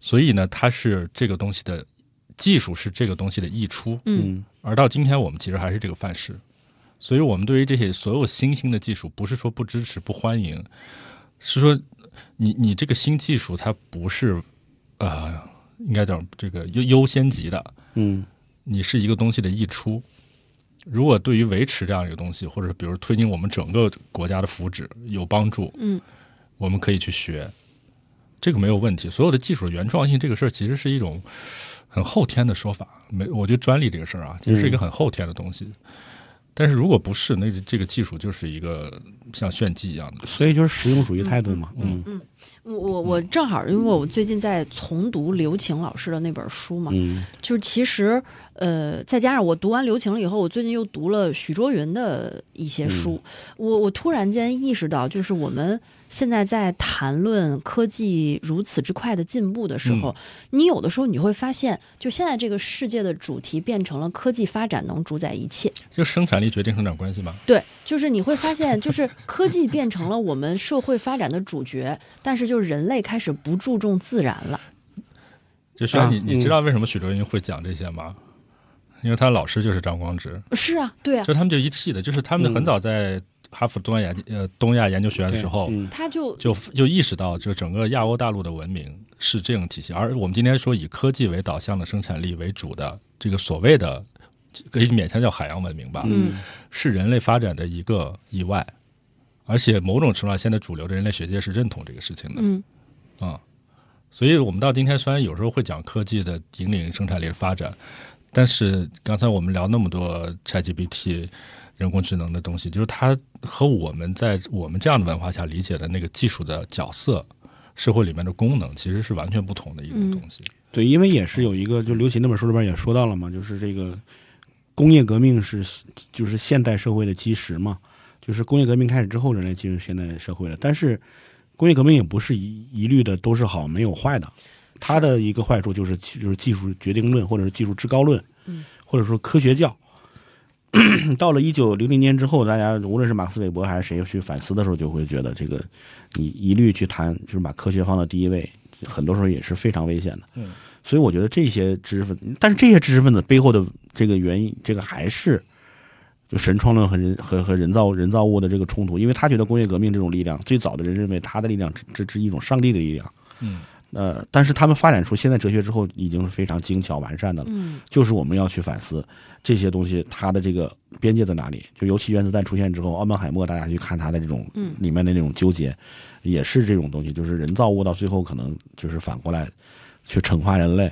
[0.00, 1.84] 所以呢，它是这个东西的
[2.36, 6.38] 技术是这个东西的溢出，嗯嗯而到今天我们其实还是这个范式。
[7.00, 10.64] 所以我们对于这些所有新兴的技术，不是说不支持、不欢迎，
[11.38, 11.78] 是说
[12.36, 14.42] 你你这个新技术它不是
[14.98, 15.38] 呃，
[15.80, 18.24] 应该叫这个优优先级的，嗯
[18.62, 20.02] 你是一个东西的溢出。
[20.86, 26.00] 如果对于维持这样一个东西，或者比如推进我们整个国家的福祉有帮助，嗯，
[26.56, 27.50] 我们可以去学，
[28.40, 29.10] 这个没有问题。
[29.10, 31.22] 所有的技术的原创性这个事儿，其实是一种
[31.94, 32.84] 很后天的说法。
[33.08, 35.72] 没，我觉得专利这个事儿啊，其实是一个很后天的东西。
[36.56, 38.92] 但是如果不是，那这个技术就是一个
[39.32, 40.26] 像炫技一样的。
[40.26, 41.72] 所以就是实用主义态度嘛。
[41.76, 42.20] 嗯嗯
[42.64, 48.20] 我我我正好，因为我最近在重读刘擎老师的那本书嘛，嗯就是其实
[48.54, 53.20] 呃，再加上我读完留情了以后，我最近又读了许卓云的一些书，
[53.56, 60.14] 我我突然间意识到，就是我们现在在谈论科技如此之快的进步的时候，
[60.50, 65.72] 你有的时候你会发现，就现在这个世界的主题变成了科技发展能主宰一切。
[65.90, 67.34] 就生产力决定生产关系嘛。
[67.44, 74.60] 对，就是你会发现，就是科技变成了我们社会发展的主角，但是就是人类开始不注重自然了。
[75.74, 78.14] 就需要你，啊你知道为什么许卓云会讲这些吗？
[79.04, 82.54] 因为他老师就是张光直，是啊，对啊，就他们就一气的，就是他们嗯。
[82.54, 85.86] 很早在哈佛东亚研呃东亚研究学院的时候，嗯。
[85.90, 94.02] 他就就就意识到，就整个亚欧大陆的文明是这种体系，而我们今天说以科技为导向的生产力为主的这个所谓的
[94.70, 96.38] 可以勉强叫海洋文明吧，嗯。
[96.70, 98.66] 是人类发展的一个意外，
[99.44, 102.64] 而且某种程度上，现在主流的人类学界是认同这个事情的嗯。
[103.20, 103.38] 啊、
[104.10, 107.72] 所以我们到今天虽然有时候会讲科技的引领生产力的发展，
[108.34, 111.28] 但是刚才我们聊那么多 ChatGPT。
[111.76, 117.26] 人工智能的东西，就是它和我们在我们这样的文化下理解的那个技术的角色、
[117.74, 120.40] 社会里面的功能，其实是完全不同的一个东西。
[120.70, 123.98] 对，因为也是有一个，就刘琦那本书里边也说到了嘛，就是这个
[124.72, 125.66] 工业革命是
[126.12, 127.76] 就是现代社会的基石嘛，
[128.24, 130.56] 就是工业革命开始之后，人类进入现代社会了。
[130.60, 130.98] 但是
[131.56, 134.32] 工业革命也不是一一律的都是好，没有坏的。
[134.80, 139.76] 它的一个坏处就是就是技术决定论，或者是技术至高论，嗯或者说科学教。
[141.18, 145.64] 到了一九零零年之后，大家无论是马克思韦伯还是谁去反思的时候，就会觉得这个
[146.14, 148.50] 你一律去谈，就是把科学放到第一位，
[148.84, 150.22] 很多时候也是非常危险的。
[150.34, 150.50] 嗯，
[150.82, 155.40] 所以我觉得这些知识分子，但是这些知识分子背后的这个原因，这个还是
[156.28, 163.14] 就神创论和人和和人造人造物的这个冲突，因为他觉得工业革命这种力量，最早的人认为他的力量这这是一种上帝的力量。
[163.38, 163.60] 嗯，
[163.94, 167.48] 呃，但是他们发展出现在哲学之后，已经是非常精巧完善的了。
[167.50, 169.06] 嗯就是我们要去反思
[169.42, 171.64] 这些东西，它的这个边界在哪里？
[171.78, 175.76] 就尤其原子弹出现之后，奥本海默大家去看他的这种嗯里面的那种纠结，
[176.22, 179.48] 也是这种东西，就是人造物到最后可能就是反过来
[180.04, 180.90] 去惩罚人类。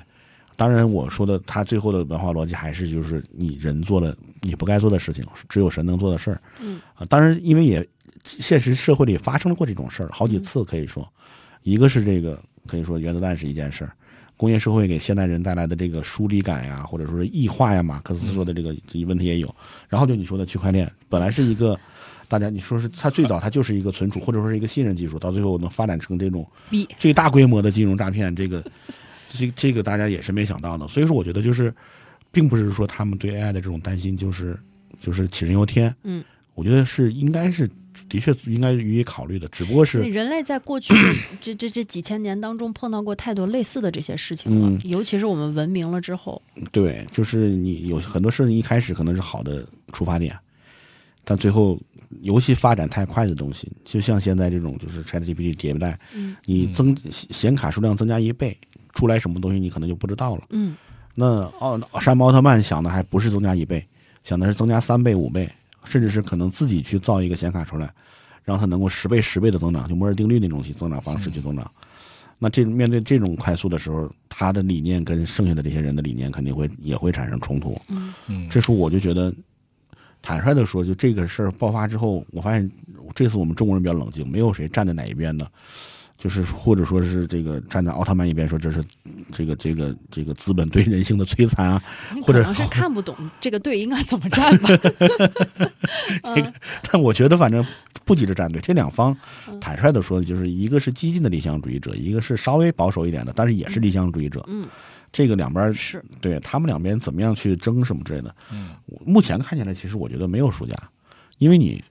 [0.55, 6.41] 当然，我说的他最后的文化逻辑还是就是你人做了你不该做的事情，只有神能做的事儿。
[6.61, 7.85] 嗯啊，当然，因为也
[8.23, 11.11] 现实社会里发生过这种事儿好几次，可以说，
[11.63, 13.93] 一个是这个可以说原子弹是一件事儿，
[14.37, 19.55] 工业社会给现代人带来的这个疏离感呀，或者说是异化呀，马克思说的这个这问题也有。
[19.89, 21.79] 然后就你说的区块链，本来是一个
[22.29, 26.47] 大家你说是它最早它就是一个存储或者说是一个信任技术，到最后能发展成这种
[26.99, 28.65] 最大规模的金融诈骗，这个
[29.29, 30.89] 这这个大家也是没想到的。
[30.89, 31.75] 所以说，我觉得就是，
[32.31, 34.59] 并不是说他们对 AI 的这种担心就是
[35.01, 35.95] 就是杞人忧天。
[36.05, 36.25] 嗯，
[36.55, 37.69] 我觉得是应该是
[38.09, 40.95] 的确应该予以考虑的，只不过是人类在过去
[41.41, 44.81] 这这这几千年当中碰到过太多类似的这些事情了，嗯。
[44.91, 46.41] 尤其是我们文明了之后，
[46.71, 50.37] 对，就是你有很多事情一开始可能是好的出发点，
[51.25, 51.81] 但最后
[52.21, 56.37] 游戏发展太快的东西，就像现在这种就是 ChatGPT 迭代，嗯。
[56.45, 58.57] 你增显卡数量增加一倍，
[58.95, 60.45] 出来什么东西你可能就不知道了。
[60.51, 60.77] 嗯。
[61.15, 63.87] 那奥山姆奥特曼想的还不是增加一倍，
[64.23, 65.47] 想的是增加三倍、五倍，
[65.85, 67.93] 甚至是可能自己去造一个显卡出来，
[68.45, 71.71] 让它能够十倍、十倍的增长，就摩尔定律那种去增长方式去增长。
[72.39, 77.81] 那这面对这种快速的时候，他的理念跟剩下的这些人的理念肯定会也会产生冲突。
[77.89, 79.33] 嗯嗯，这时候我就觉得，
[80.21, 82.69] 坦率的说，就这个事儿爆发之后，我发现
[83.15, 85.49] 这次我们中国人比较冷静，没有谁站在哪一边的，
[86.23, 88.81] 就是或者说是这个站在奥特曼一边说这是
[89.33, 91.83] 这个这个这个资本对人性的摧残啊，
[92.23, 94.69] 或者是看不懂这个队应该怎么站吧。
[96.23, 96.53] 嗯。
[96.89, 97.67] 但我觉得反正
[98.05, 99.13] 不急着站队，这两方
[99.49, 99.59] 嗯。
[99.59, 104.45] 坦率的说，就是一个是激进的理想主义者，一个是稍微保守一点的，但是也是理想主义者。
[104.47, 104.69] 嗯，
[105.11, 106.01] 这个两边是。
[106.21, 108.69] 对他们两边怎么样去争什么之类的，嗯。
[109.05, 110.77] 目前看起来，其实我觉得没有输家，
[111.39, 111.83] 因为你，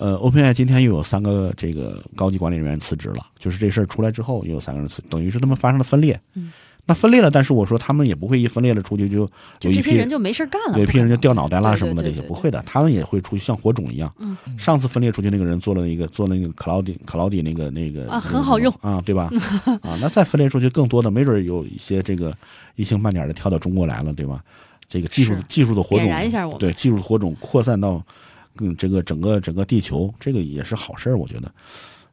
[0.00, 6.18] 呃，OpenAI 今天又有三个这个高级管理人员辞职了，就是这事儿出来之后，又有三个人辞，等于是他们发生了分裂。
[6.32, 6.50] 嗯，
[6.86, 9.30] 那分裂了，但是我说他们也不会一分裂了出去就有
[9.60, 14.10] 就一批这些人就没事儿干了，有一批人就掉脑袋啦什么的，这些不会的，他们也会出去像火种一样。
[14.20, 19.30] 嗯，上次分裂出去那个人做了一个做了那个 Cloudy Cloudy 那个那个啊很好用啊，对吧？
[19.84, 22.32] 啊，那再分裂出去更多的，没准有一些这个
[22.74, 24.42] 一星半点的跳到中国来了，对吧？
[24.88, 28.02] 这个技术技术的火种，点燃一下我对技术的火种扩散到
[28.60, 31.52] 嗯这个整个整个地球，这个也是好事儿，我觉得。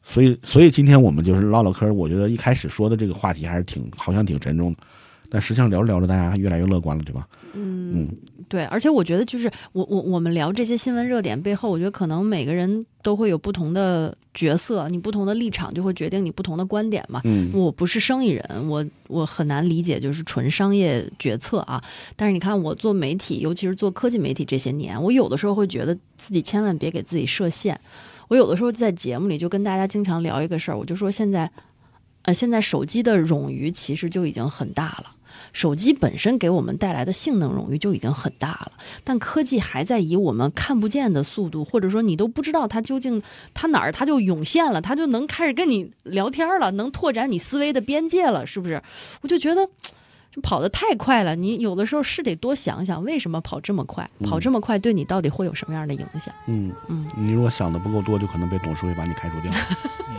[0.04, 1.92] 所以，所以今天我们就是唠唠嗑。
[1.94, 4.80] 我觉得一开始说的这个话题还是挺好像挺沉重的，
[5.30, 7.28] 但实际上聊着聊着，大家越来越乐观了，对吧？
[7.54, 8.08] 嗯，
[8.48, 17.22] 对，而且我觉得就是我我我们聊这些新闻热点背后，我觉得可能每个人都会有不同的角色，你不同的立场就会决定你不同的观点嘛。
[17.24, 21.84] 嗯我不是生意人，我我很难理解就是纯商业决策啊。
[22.16, 27.80] 但是你看我做媒体，尤其是做科技媒体这些年，我有的时候会觉得自己千万别给自己设限。
[28.28, 31.50] 我有的时候在节目里就跟大家经常聊一个事儿，我就说现在，
[32.24, 35.06] 呃，现在手机的冗余其实就已经很大了。
[35.58, 43.20] 手机本身给我们带来的性能荣誉就已经很大了，但科技还在以我们看不见的速度，或者说你都不知道它究竟
[43.56, 48.80] 它哪儿它就涌现了，它就能开始跟你聊天了，能拓展你思维的边界了，是不是？
[49.22, 49.68] 我就觉得。
[50.30, 54.08] 这跑得太快了，你有的时候是得多想想，为什么跑这么快？
[54.26, 56.32] 跑这么快对你到底会有什么样的影响？
[56.46, 59.52] 嗯嗯，你如果想的不够多，就可能被董事会把你开除掉。
[60.08, 60.16] 嗯